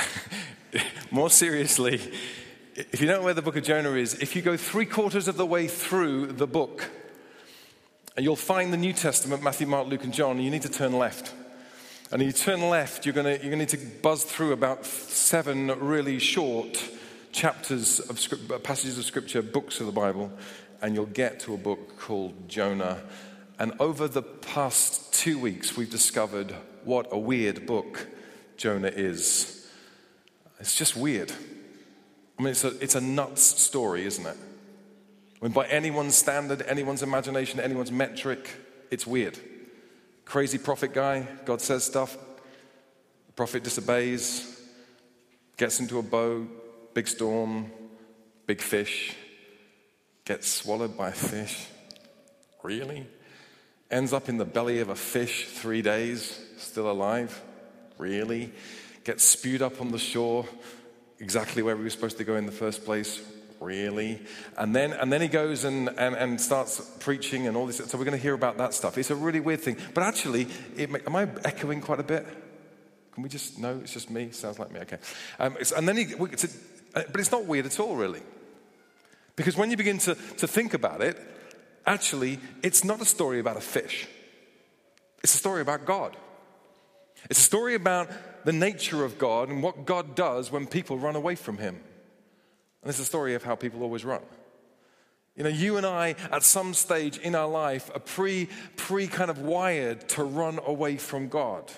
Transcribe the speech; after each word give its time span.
More 1.10 1.30
seriously, 1.30 2.00
if 2.74 3.00
you 3.00 3.06
don't 3.06 3.20
know 3.20 3.24
where 3.24 3.34
the 3.34 3.42
book 3.42 3.56
of 3.56 3.64
Jonah 3.64 3.92
is, 3.94 4.14
if 4.14 4.36
you 4.36 4.42
go 4.42 4.56
three 4.56 4.86
quarters 4.86 5.28
of 5.28 5.36
the 5.36 5.46
way 5.46 5.66
through 5.66 6.26
the 6.28 6.46
book, 6.46 6.88
you'll 8.16 8.36
find 8.36 8.72
the 8.72 8.76
New 8.76 8.92
Testament 8.92 9.42
Matthew, 9.42 9.66
Mark, 9.66 9.88
Luke, 9.88 10.04
and 10.04 10.12
John. 10.12 10.40
You 10.40 10.50
need 10.50 10.62
to 10.62 10.68
turn 10.68 10.92
left. 10.92 11.34
And 12.10 12.22
if 12.22 12.26
you 12.26 12.32
turn 12.32 12.68
left, 12.70 13.04
you're 13.04 13.14
going 13.14 13.26
to, 13.26 13.32
you're 13.32 13.54
going 13.54 13.66
to 13.66 13.76
need 13.76 13.84
to 13.84 14.00
buzz 14.00 14.24
through 14.24 14.52
about 14.52 14.86
seven 14.86 15.68
really 15.80 16.18
short 16.18 16.82
chapters 17.32 18.00
of 18.00 18.18
script, 18.18 18.50
uh, 18.50 18.58
passages 18.58 18.98
of 18.98 19.04
scripture, 19.04 19.42
books 19.42 19.80
of 19.80 19.86
the 19.86 19.92
Bible, 19.92 20.32
and 20.80 20.94
you'll 20.94 21.06
get 21.06 21.40
to 21.40 21.54
a 21.54 21.58
book 21.58 21.98
called 21.98 22.48
Jonah. 22.48 23.02
And 23.58 23.72
over 23.80 24.08
the 24.08 24.22
past 24.22 25.12
two 25.12 25.38
weeks, 25.38 25.76
we've 25.76 25.90
discovered 25.90 26.54
what 26.84 27.08
a 27.10 27.18
weird 27.18 27.66
book 27.66 28.06
Jonah 28.56 28.88
is. 28.88 29.57
It's 30.60 30.74
just 30.74 30.96
weird. 30.96 31.32
I 32.38 32.42
mean, 32.42 32.50
it's 32.50 32.64
a, 32.64 32.68
it's 32.80 32.94
a 32.94 33.00
nuts 33.00 33.42
story, 33.42 34.04
isn't 34.06 34.26
it? 34.26 34.36
I 35.40 35.44
mean, 35.44 35.52
by 35.52 35.66
anyone's 35.66 36.16
standard, 36.16 36.62
anyone's 36.62 37.02
imagination, 37.02 37.60
anyone's 37.60 37.92
metric, 37.92 38.50
it's 38.90 39.06
weird. 39.06 39.38
Crazy 40.24 40.58
prophet 40.58 40.92
guy, 40.92 41.26
God 41.44 41.60
says 41.60 41.84
stuff, 41.84 42.16
the 43.26 43.32
prophet 43.32 43.62
disobeys, 43.62 44.60
gets 45.56 45.80
into 45.80 45.98
a 45.98 46.02
boat, 46.02 46.94
big 46.94 47.06
storm, 47.06 47.70
big 48.46 48.60
fish, 48.60 49.14
gets 50.24 50.48
swallowed 50.48 50.96
by 50.96 51.08
a 51.08 51.12
fish. 51.12 51.66
Really? 52.62 53.06
Ends 53.90 54.12
up 54.12 54.28
in 54.28 54.38
the 54.38 54.44
belly 54.44 54.80
of 54.80 54.88
a 54.88 54.96
fish 54.96 55.46
three 55.46 55.82
days, 55.82 56.38
still 56.58 56.90
alive. 56.90 57.40
Really? 57.96 58.52
Gets 59.08 59.24
spewed 59.24 59.62
up 59.62 59.80
on 59.80 59.90
the 59.90 59.98
shore, 59.98 60.44
exactly 61.18 61.62
where 61.62 61.74
we 61.74 61.82
were 61.82 61.88
supposed 61.88 62.18
to 62.18 62.24
go 62.24 62.36
in 62.36 62.44
the 62.44 62.52
first 62.52 62.84
place. 62.84 63.22
Really? 63.58 64.20
And 64.58 64.76
then, 64.76 64.92
and 64.92 65.10
then 65.10 65.22
he 65.22 65.28
goes 65.28 65.64
and, 65.64 65.88
and, 65.88 66.14
and 66.14 66.38
starts 66.38 66.78
preaching 67.00 67.46
and 67.46 67.56
all 67.56 67.64
this. 67.64 67.78
So 67.78 67.96
we're 67.96 68.04
going 68.04 68.18
to 68.18 68.22
hear 68.22 68.34
about 68.34 68.58
that 68.58 68.74
stuff. 68.74 68.98
It's 68.98 69.10
a 69.10 69.16
really 69.16 69.40
weird 69.40 69.62
thing. 69.62 69.78
But 69.94 70.02
actually, 70.02 70.48
it, 70.76 70.90
am 71.06 71.16
I 71.16 71.26
echoing 71.42 71.80
quite 71.80 72.00
a 72.00 72.02
bit? 72.02 72.26
Can 73.14 73.22
we 73.22 73.30
just, 73.30 73.58
no, 73.58 73.80
it's 73.82 73.94
just 73.94 74.10
me? 74.10 74.30
Sounds 74.30 74.58
like 74.58 74.70
me, 74.70 74.80
okay. 74.80 74.98
Um, 75.38 75.56
and 75.74 75.88
then 75.88 75.96
he, 75.96 76.02
it's 76.02 76.44
a, 76.44 76.48
uh, 76.94 77.02
but 77.10 77.18
it's 77.18 77.32
not 77.32 77.46
weird 77.46 77.64
at 77.64 77.80
all, 77.80 77.96
really. 77.96 78.20
Because 79.36 79.56
when 79.56 79.70
you 79.70 79.78
begin 79.78 79.96
to, 80.00 80.16
to 80.36 80.46
think 80.46 80.74
about 80.74 81.00
it, 81.00 81.16
actually, 81.86 82.40
it's 82.62 82.84
not 82.84 83.00
a 83.00 83.06
story 83.06 83.40
about 83.40 83.56
a 83.56 83.62
fish, 83.62 84.06
it's 85.22 85.34
a 85.34 85.38
story 85.38 85.62
about 85.62 85.86
God. 85.86 86.14
It's 87.30 87.40
a 87.40 87.42
story 87.42 87.74
about 87.74 88.10
the 88.44 88.52
nature 88.52 89.04
of 89.04 89.18
God 89.18 89.48
and 89.48 89.62
what 89.62 89.84
God 89.84 90.14
does 90.14 90.50
when 90.50 90.66
people 90.66 90.98
run 90.98 91.16
away 91.16 91.34
from 91.34 91.58
Him. 91.58 91.80
And 92.82 92.90
it's 92.90 92.98
a 92.98 93.04
story 93.04 93.34
of 93.34 93.42
how 93.42 93.54
people 93.54 93.82
always 93.82 94.04
run. 94.04 94.22
You 95.36 95.44
know, 95.44 95.50
you 95.50 95.76
and 95.76 95.86
I, 95.86 96.16
at 96.32 96.42
some 96.42 96.74
stage 96.74 97.18
in 97.18 97.34
our 97.34 97.48
life, 97.48 97.90
are 97.94 98.00
pre, 98.00 98.48
pre 98.76 99.06
kind 99.06 99.30
of 99.30 99.38
wired 99.38 100.08
to 100.10 100.24
run 100.24 100.58
away 100.64 100.96
from 100.96 101.28
God 101.28 101.70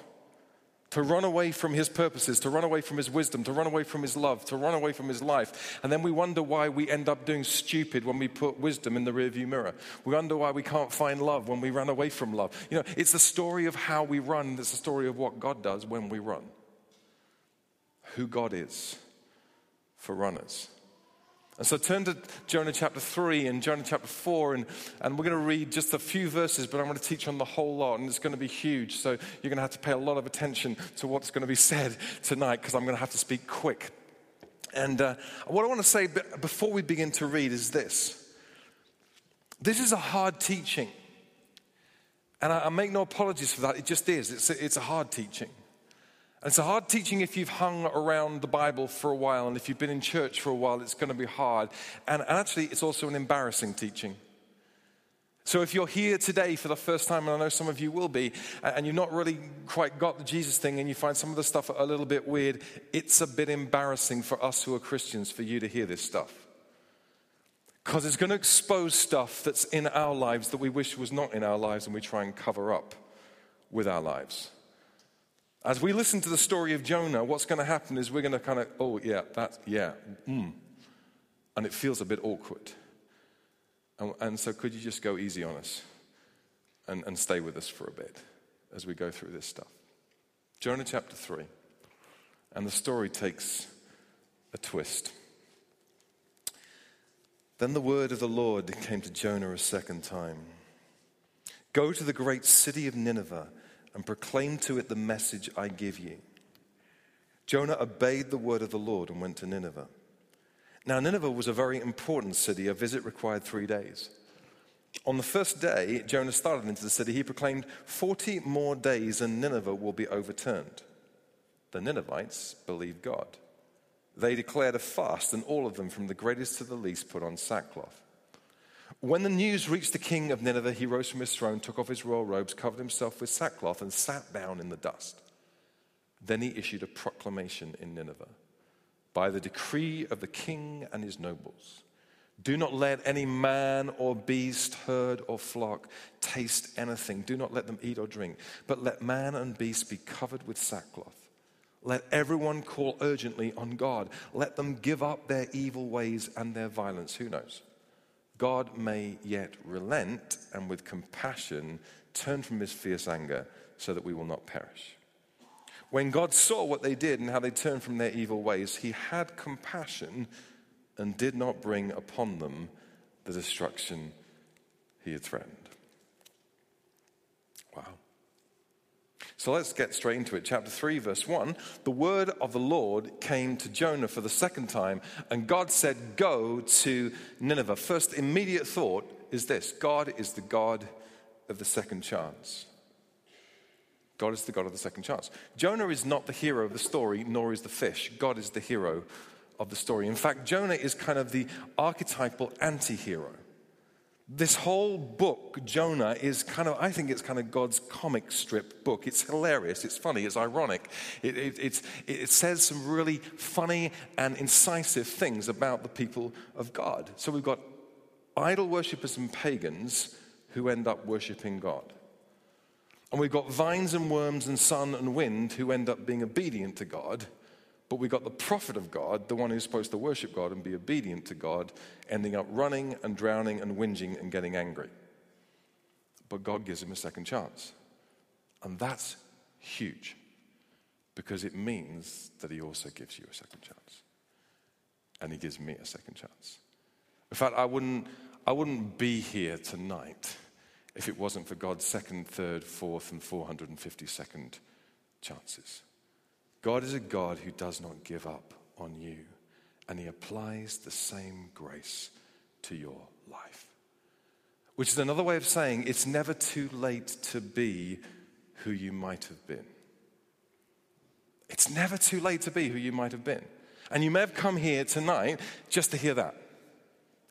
to 0.91 1.03
run 1.03 1.23
away 1.23 1.53
from 1.53 1.73
his 1.73 1.89
purposes, 1.89 2.41
to 2.41 2.51
run 2.51 2.65
away 2.65 2.81
from 2.81 2.97
his 2.97 3.09
wisdom, 3.09 3.45
to 3.45 3.53
run 3.53 3.67
away 3.67 3.85
from 3.85 4.03
his 4.03 4.17
love, 4.17 4.45
to 4.47 4.57
run 4.57 4.75
away 4.75 4.93
from 4.93 5.09
his 5.09 5.23
life. 5.23 5.79
And 5.83 5.93
then 5.93 6.03
we 6.03 6.11
wonder 6.11 6.43
why 6.43 6.69
we 6.69 6.91
end 6.91 7.09
up 7.09 7.25
doing 7.25 7.45
stupid 7.45 8.05
when 8.05 8.19
we 8.19 8.27
put 8.27 8.59
wisdom 8.59 8.97
in 8.97 9.05
the 9.05 9.13
rearview 9.13 9.47
mirror. 9.47 9.75
We 10.05 10.15
wonder 10.15 10.37
why 10.37 10.51
we 10.51 10.65
can't 10.65 10.93
find 10.93 11.23
love 11.23 11.49
when 11.49 11.61
we 11.61 11.71
run 11.71 11.89
away 11.89 12.11
from 12.11 12.35
love. 12.35 12.51
You 12.71 12.79
know, 12.79 12.85
it's 12.97 13.13
the 13.13 13.21
story 13.21 13.67
of 13.67 13.77
how 13.77 14.03
we 14.03 14.19
run, 14.19 14.57
it's 14.59 14.73
the 14.73 14.77
story 14.77 15.07
of 15.07 15.17
what 15.17 15.39
God 15.39 15.63
does 15.63 15.87
when 15.87 16.09
we 16.09 16.19
run. 16.19 16.43
Who 18.17 18.27
God 18.27 18.53
is 18.53 18.97
for 19.97 20.15
runners. 20.15 20.69
And 21.59 21.67
so 21.67 21.77
turn 21.77 22.05
to 22.05 22.17
Jonah 22.47 22.73
chapter 22.73 23.01
3 23.01 23.47
and 23.47 23.63
Jonah 23.63 23.83
chapter 23.85 24.07
4, 24.07 24.55
and, 24.55 24.67
and 25.03 25.19
we're 25.19 25.25
going 25.25 25.37
to 25.37 25.45
read 25.45 25.71
just 25.71 25.93
a 25.93 25.99
few 25.99 26.29
verses, 26.29 26.67
but 26.67 26.81
I'm 26.81 26.87
going 26.87 26.97
to 26.97 27.03
teach 27.03 27.29
on 27.29 27.37
the 27.37 27.45
whole 27.45 27.77
lot, 27.77 28.01
and 28.01 28.09
it's 28.09 28.19
going 28.19 28.33
to 28.33 28.39
be 28.39 28.47
huge. 28.47 28.97
So 28.97 29.11
you're 29.11 29.51
going 29.51 29.57
to 29.57 29.63
have 29.63 29.73
to 29.73 29.79
pay 29.79 29.93
a 29.93 29.99
lot 29.99 30.17
of 30.17 30.25
attention 30.25 30.77
to 30.97 31.07
what's 31.07 31.31
going 31.31 31.43
to 31.43 31.47
be 31.47 31.55
said 31.55 31.97
tonight, 32.23 32.57
because 32.63 32.75
I'm 32.75 32.85
going 32.85 32.97
to 32.97 33.01
have 33.01 33.11
to 33.11 33.19
speak 33.19 33.47
quick. 33.47 33.91
And 34.73 35.01
uh, 35.01 35.17
what 35.47 35.65
I 35.65 35.69
want 35.69 35.81
to 35.81 35.87
say 35.87 36.09
before 36.41 36.73
we 36.73 36.83
begin 36.83 37.11
to 37.13 37.27
read 37.27 37.53
is 37.53 37.71
this 37.71 38.17
this 39.61 39.81
is 39.81 39.93
a 39.93 39.97
hard 39.97 40.41
teaching. 40.41 40.89
And 42.41 42.53
I, 42.53 42.61
I 42.61 42.69
make 42.71 42.91
no 42.91 43.03
apologies 43.03 43.53
for 43.53 43.63
that, 43.63 43.77
it 43.77 43.85
just 43.85 44.09
is. 44.09 44.33
It's 44.33 44.51
a, 44.51 44.65
it's 44.65 44.77
a 44.77 44.81
hard 44.81 45.11
teaching. 45.11 45.51
It's 46.43 46.59
a 46.59 46.63
hard 46.63 46.89
teaching 46.89 47.21
if 47.21 47.37
you've 47.37 47.51
hung 47.51 47.85
around 47.85 48.41
the 48.41 48.47
Bible 48.47 48.89
for 48.89 49.11
a 49.11 49.15
while, 49.15 49.47
and 49.47 49.59
if 49.59 49.69
you've 49.69 49.79
been 49.79 49.91
in 49.91 50.01
church 50.01 50.41
for 50.41 50.49
a 50.49 50.55
while, 50.55 50.81
it's 50.81 50.95
going 50.95 51.09
to 51.09 51.15
be 51.15 51.27
hard. 51.27 51.69
And, 52.09 52.23
and 52.23 52.39
actually, 52.39 52.67
it's 52.67 52.83
also 52.83 53.09
an 53.09 53.15
embarrassing 53.15 53.75
teaching. 53.75 54.17
So, 55.45 55.61
if 55.61 55.75
you're 55.75 55.87
here 55.87 56.17
today 56.17 56.57
for 56.57 56.69
the 56.69 56.77
first 56.77 57.09
time, 57.09 57.29
and 57.29 57.37
I 57.37 57.39
know 57.39 57.51
some 57.51 57.69
of 57.69 57.79
you 57.79 57.91
will 57.91 58.09
be, 58.09 58.33
and 58.63 58.87
you've 58.87 58.95
not 58.95 59.13
really 59.13 59.39
quite 59.67 59.99
got 59.99 60.17
the 60.17 60.25
Jesus 60.25 60.57
thing, 60.57 60.81
and 60.81 60.89
you 60.89 60.95
find 60.95 61.15
some 61.15 61.29
of 61.29 61.37
the 61.37 61.45
stuff 61.45 61.71
a 61.77 61.85
little 61.85 62.07
bit 62.07 62.27
weird, 62.27 62.63
it's 62.95 63.21
a 63.21 63.27
bit 63.27 63.51
embarrassing 63.51 64.23
for 64.23 64.43
us 64.43 64.63
who 64.63 64.75
are 64.75 64.79
Christians 64.79 65.31
for 65.31 65.43
you 65.43 65.61
to 65.61 65.69
hear 65.69 65.85
this 65.85 66.01
stuff. 66.01 66.33
Because 67.85 68.07
it's 68.07 68.17
going 68.17 68.31
to 68.31 68.37
expose 68.37 68.95
stuff 68.95 69.43
that's 69.43 69.65
in 69.65 69.89
our 69.89 70.15
lives 70.15 70.49
that 70.51 70.59
we 70.59 70.71
wish 70.71 70.97
was 70.97 71.13
not 71.13 71.35
in 71.35 71.43
our 71.43 71.59
lives, 71.59 71.85
and 71.85 71.95
we 71.95 72.01
try 72.01 72.23
and 72.23 72.35
cover 72.35 72.73
up 72.73 72.95
with 73.71 73.87
our 73.87 74.01
lives. 74.01 74.51
As 75.63 75.83
we 75.83 75.93
listen 75.93 76.23
to 76.23 76.31
the 76.31 76.39
story 76.39 76.73
of 76.73 76.83
Jonah, 76.83 77.23
what's 77.23 77.45
going 77.45 77.59
to 77.59 77.65
happen 77.65 77.99
is 77.99 78.11
we're 78.11 78.23
going 78.23 78.33
to 78.33 78.39
kind 78.39 78.61
of, 78.61 78.69
oh, 78.81 78.99
yeah, 78.99 79.23
that's, 79.35 79.59
yeah, 79.67 79.93
mm. 80.27 80.53
And 81.57 81.67
it 81.67 81.75
feels 81.75 82.01
a 82.01 82.07
bit 82.07 82.21
awkward. 82.23 82.73
And, 83.99 84.15
and, 84.21 84.41
so, 84.41 84.55
could 84.55 84.73
you 84.73 84.81
just 84.81 85.03
go 85.03 85.19
easy 85.19 85.45
on 85.45 85.57
us 85.57 85.83
and, 86.89 87.05
and 87.07 87.19
stay 87.19 87.41
with 87.41 87.59
us 87.59 87.69
for 87.69 87.87
a 87.87 87.91
bit 87.91 88.23
as 88.75 88.87
we 88.87 88.95
go 88.95 89.11
through 89.11 89.33
this 89.33 89.45
stuff? 89.45 89.69
Jonah 90.61 90.85
chapter 90.85 91.15
3. 91.15 91.45
And 92.55 92.67
the 92.67 92.71
story 92.71 93.11
takes 93.11 93.67
a 94.55 94.59
twist. 94.59 95.13
Then 97.59 97.75
the 97.75 97.81
word 97.83 98.13
of 98.13 98.19
the 98.19 98.29
Lord 98.29 98.75
came 98.81 99.03
to 99.03 99.13
Jonah 99.13 99.53
a 99.53 99.59
second 99.59 100.05
time 100.05 100.39
Go 101.73 101.93
to 101.93 102.03
the 102.03 102.13
great 102.13 102.45
city 102.45 102.89
of 102.89 102.97
Nineveh 102.97 103.47
and 103.95 104.07
proclaim 104.07 104.59
to 104.59 104.79
it 104.79 104.89
the 104.89 104.97
message 104.97 105.51
I 105.57 105.69
give 105.69 105.99
you. 105.99 106.19
Jonah 107.47 107.77
obeyed 107.81 108.31
the 108.31 108.39
word 108.39 108.63
of 108.63 108.71
the 108.71 108.79
Lord 108.79 109.11
and 109.11 109.21
went 109.21 109.37
to 109.39 109.47
Nineveh. 109.47 109.89
Now, 110.87 111.01
Nineveh 111.01 111.31
was 111.31 111.49
a 111.49 111.53
very 111.53 111.81
important 111.81 112.37
city. 112.37 112.69
A 112.69 112.75
visit 112.75 113.05
required 113.05 113.43
three 113.43 113.67
days. 113.67 114.11
On 115.05 115.17
the 115.17 115.23
first 115.23 115.61
day, 115.61 116.03
Jonah 116.07 116.33
started 116.33 116.69
into 116.69 116.83
the 116.83 116.91
city. 116.91 117.13
He 117.13 117.23
proclaimed, 117.23 117.67
40 117.85 118.41
more 118.41 118.75
days 118.75 119.21
and 119.21 119.41
Nineveh 119.41 119.75
will 119.75 119.93
be 119.93 120.09
overturned. 120.09 120.83
The 121.73 121.81
Ninevites 121.81 122.55
believed 122.67 123.03
God. 123.03 123.27
They 124.17 124.35
declared 124.35 124.75
a 124.75 124.81
fast, 124.81 125.33
and 125.33 125.45
all 125.45 125.67
of 125.67 125.75
them, 125.75 125.89
from 125.89 126.09
the 126.09 126.15
greatest 126.15 126.59
to 126.59 126.65
the 126.65 126.75
least, 126.75 127.09
put 127.09 127.23
on 127.23 127.37
sackcloth. 127.37 128.01
When 129.01 129.23
the 129.23 129.31
news 129.31 129.69
reached 129.69 129.95
the 129.95 129.99
king 129.99 130.31
of 130.31 130.43
Nineveh, 130.43 130.73
he 130.73 130.85
rose 130.85 131.09
from 131.09 131.21
his 131.21 131.35
throne, 131.35 131.59
took 131.59 131.79
off 131.79 131.89
his 131.89 132.05
royal 132.05 132.27
robes, 132.27 132.53
covered 132.53 132.79
himself 132.79 133.21
with 133.21 133.31
sackcloth, 133.31 133.81
and 133.81 133.93
sat 133.93 134.33
down 134.33 134.61
in 134.61 134.69
the 134.69 134.77
dust. 134.77 135.19
Then 136.21 136.43
he 136.43 136.57
issued 136.57 136.83
a 136.83 136.87
proclamation 136.87 137.75
in 137.81 137.95
Nineveh 137.95 138.29
by 139.15 139.31
the 139.31 139.41
decree 139.41 140.07
of 140.11 140.21
the 140.21 140.27
king 140.27 140.87
and 140.93 141.03
his 141.03 141.19
nobles. 141.19 141.83
Do 142.43 142.57
not 142.57 142.73
let 142.73 143.01
any 143.07 143.27
man 143.27 143.91
or 143.99 144.15
beast, 144.15 144.75
herd 144.87 145.23
or 145.29 145.39
flock 145.39 145.89
taste 146.21 146.79
anything. 146.79 147.23
Do 147.23 147.37
not 147.37 147.53
let 147.53 147.67
them 147.67 147.79
eat 147.83 147.99
or 147.99 148.07
drink, 148.07 148.37
but 148.67 148.83
let 148.83 149.03
man 149.03 149.35
and 149.35 149.57
beast 149.57 149.91
be 149.91 149.97
covered 149.97 150.47
with 150.47 150.57
sackcloth. 150.59 151.17
Let 151.83 152.05
everyone 152.13 152.63
call 152.63 152.99
urgently 153.01 153.53
on 153.57 153.77
God. 153.77 154.11
Let 154.35 154.57
them 154.57 154.77
give 154.77 155.03
up 155.03 155.27
their 155.27 155.47
evil 155.53 155.89
ways 155.89 156.29
and 156.37 156.55
their 156.55 156.69
violence. 156.69 157.15
Who 157.17 157.31
knows? 157.31 157.63
God 158.41 158.79
may 158.79 159.19
yet 159.23 159.53
relent 159.67 160.39
and 160.55 160.71
with 160.71 160.83
compassion 160.83 161.79
turn 162.15 162.43
from 162.43 162.59
his 162.59 162.73
fierce 162.73 163.07
anger 163.07 163.47
so 163.77 163.93
that 163.93 164.03
we 164.03 164.15
will 164.15 164.25
not 164.25 164.47
perish. 164.47 164.97
When 165.91 166.11
God 166.11 166.33
saw 166.33 166.65
what 166.65 166.83
they 166.83 166.95
did 166.95 167.21
and 167.21 167.29
how 167.29 167.41
they 167.41 167.51
turned 167.51 167.83
from 167.83 167.99
their 167.99 168.11
evil 168.13 168.43
ways, 168.43 168.77
he 168.77 168.93
had 168.93 169.37
compassion 169.37 170.27
and 170.97 171.19
did 171.19 171.35
not 171.35 171.61
bring 171.61 171.93
upon 171.93 172.39
them 172.39 172.71
the 173.25 173.33
destruction 173.35 174.13
he 175.05 175.13
had 175.13 175.23
threatened. 175.23 175.60
So 179.41 179.53
let's 179.53 179.73
get 179.73 179.95
straight 179.95 180.19
into 180.19 180.37
it. 180.37 180.45
Chapter 180.45 180.71
3, 180.71 180.99
verse 180.99 181.27
1. 181.27 181.57
The 181.85 181.91
word 181.91 182.29
of 182.43 182.53
the 182.53 182.59
Lord 182.59 183.23
came 183.23 183.57
to 183.57 183.71
Jonah 183.71 184.07
for 184.07 184.21
the 184.21 184.29
second 184.29 184.69
time, 184.69 185.01
and 185.31 185.47
God 185.47 185.71
said, 185.71 185.97
Go 186.17 186.61
to 186.61 187.11
Nineveh. 187.41 187.77
First 187.77 188.13
immediate 188.13 188.67
thought 188.67 189.11
is 189.31 189.47
this 189.47 189.73
God 189.73 190.13
is 190.19 190.35
the 190.35 190.43
God 190.43 190.87
of 191.49 191.59
the 191.59 191.65
second 191.65 192.03
chance. 192.03 192.67
God 194.19 194.35
is 194.35 194.43
the 194.43 194.53
God 194.53 194.67
of 194.67 194.73
the 194.73 194.79
second 194.79 195.05
chance. 195.05 195.31
Jonah 195.57 195.89
is 195.89 196.05
not 196.05 196.27
the 196.27 196.35
hero 196.35 196.67
of 196.67 196.75
the 196.75 196.79
story, 196.79 197.25
nor 197.25 197.55
is 197.55 197.63
the 197.63 197.71
fish. 197.71 198.13
God 198.19 198.37
is 198.37 198.51
the 198.51 198.61
hero 198.61 199.05
of 199.59 199.71
the 199.71 199.77
story. 199.77 200.07
In 200.07 200.17
fact, 200.17 200.45
Jonah 200.45 200.75
is 200.75 200.93
kind 200.93 201.19
of 201.19 201.33
the 201.33 201.47
archetypal 201.79 202.53
anti 202.61 202.95
hero. 202.95 203.33
This 204.33 204.55
whole 204.55 204.97
book, 204.97 205.59
Jonah, 205.65 206.17
is 206.21 206.45
kind 206.45 206.69
of, 206.69 206.77
I 206.81 206.93
think 206.93 207.11
it's 207.11 207.21
kind 207.21 207.41
of 207.41 207.51
God's 207.51 207.81
comic 207.81 208.31
strip 208.31 208.85
book. 208.85 209.09
It's 209.09 209.23
hilarious, 209.23 209.85
it's 209.85 209.99
funny, 209.99 210.25
it's 210.25 210.37
ironic. 210.37 210.89
It, 211.21 211.37
it, 211.37 211.83
it 212.07 212.31
says 212.31 212.63
some 212.63 212.87
really 212.87 213.17
funny 213.17 213.91
and 214.17 214.37
incisive 214.37 215.09
things 215.09 215.49
about 215.49 215.83
the 215.83 215.89
people 215.89 216.33
of 216.55 216.73
God. 216.73 217.11
So 217.17 217.33
we've 217.33 217.43
got 217.43 217.59
idol 218.37 218.69
worshippers 218.69 219.17
and 219.17 219.33
pagans 219.33 220.15
who 220.51 220.69
end 220.69 220.87
up 220.87 221.05
worshiping 221.07 221.59
God. 221.59 221.93
And 223.11 223.21
we've 223.21 223.33
got 223.33 223.51
vines 223.51 223.95
and 223.95 224.09
worms 224.09 224.47
and 224.47 224.57
sun 224.57 224.95
and 224.95 225.13
wind 225.17 225.55
who 225.55 225.73
end 225.73 225.89
up 225.89 226.07
being 226.07 226.23
obedient 226.23 226.77
to 226.77 226.85
God. 226.85 227.27
But 227.91 227.99
we 227.99 228.09
got 228.09 228.23
the 228.23 228.31
prophet 228.31 228.77
of 228.77 228.91
God, 228.91 229.29
the 229.29 229.35
one 229.35 229.51
who's 229.51 229.65
supposed 229.65 229.91
to 229.91 229.99
worship 229.99 230.33
God 230.33 230.53
and 230.53 230.63
be 230.63 230.77
obedient 230.77 231.27
to 231.27 231.35
God, 231.35 231.73
ending 232.09 232.37
up 232.37 232.47
running 232.49 232.95
and 233.03 233.17
drowning 233.17 233.61
and 233.61 233.77
whinging 233.77 234.19
and 234.19 234.31
getting 234.31 234.55
angry. 234.55 234.89
But 236.29 236.45
God 236.45 236.65
gives 236.65 236.81
him 236.81 236.93
a 236.93 236.97
second 236.97 237.25
chance. 237.25 237.73
And 238.63 238.79
that's 238.79 239.17
huge 239.59 240.17
because 241.17 241.43
it 241.43 241.57
means 241.57 242.31
that 242.41 242.53
he 242.53 242.61
also 242.61 242.91
gives 242.91 243.19
you 243.19 243.27
a 243.29 243.35
second 243.35 243.61
chance. 243.61 244.03
And 245.21 245.33
he 245.33 245.39
gives 245.39 245.59
me 245.59 245.75
a 245.75 245.85
second 245.85 246.15
chance. 246.15 246.59
In 247.33 247.37
fact, 247.37 247.57
I 247.59 247.65
wouldn't, 247.65 248.07
I 248.47 248.53
wouldn't 248.53 248.99
be 248.99 249.19
here 249.19 249.59
tonight 249.59 250.37
if 250.95 251.09
it 251.09 251.19
wasn't 251.19 251.49
for 251.49 251.57
God's 251.57 251.85
second, 251.85 252.29
third, 252.29 252.63
fourth, 252.63 253.11
and 253.11 253.21
452nd 253.21 254.61
chances. 255.21 255.83
God 256.63 256.85
is 256.85 256.95
a 256.95 257.01
God 257.01 257.39
who 257.39 257.51
does 257.51 257.81
not 257.81 258.05
give 258.05 258.27
up 258.27 258.55
on 258.79 258.99
you, 258.99 259.19
and 259.89 259.99
He 259.99 260.07
applies 260.07 260.79
the 260.79 260.91
same 260.91 261.51
grace 261.55 262.11
to 262.63 262.75
your 262.75 263.01
life. 263.31 263.67
Which 264.77 264.91
is 264.91 264.99
another 264.99 265.23
way 265.23 265.37
of 265.37 265.47
saying 265.47 265.85
it's 265.87 266.07
never 266.07 266.35
too 266.35 266.69
late 266.73 267.09
to 267.23 267.41
be 267.41 267.99
who 268.65 268.71
you 268.71 268.93
might 268.93 269.25
have 269.25 269.47
been. 269.47 269.67
It's 271.49 271.69
never 271.69 271.99
too 271.99 272.21
late 272.21 272.43
to 272.43 272.51
be 272.51 272.69
who 272.69 272.79
you 272.79 272.93
might 272.93 273.13
have 273.13 273.25
been. 273.25 273.45
And 273.91 274.05
you 274.05 274.11
may 274.11 274.21
have 274.21 274.35
come 274.35 274.57
here 274.57 274.85
tonight 274.85 275.41
just 275.69 275.91
to 275.91 275.97
hear 275.97 276.15
that. 276.15 276.35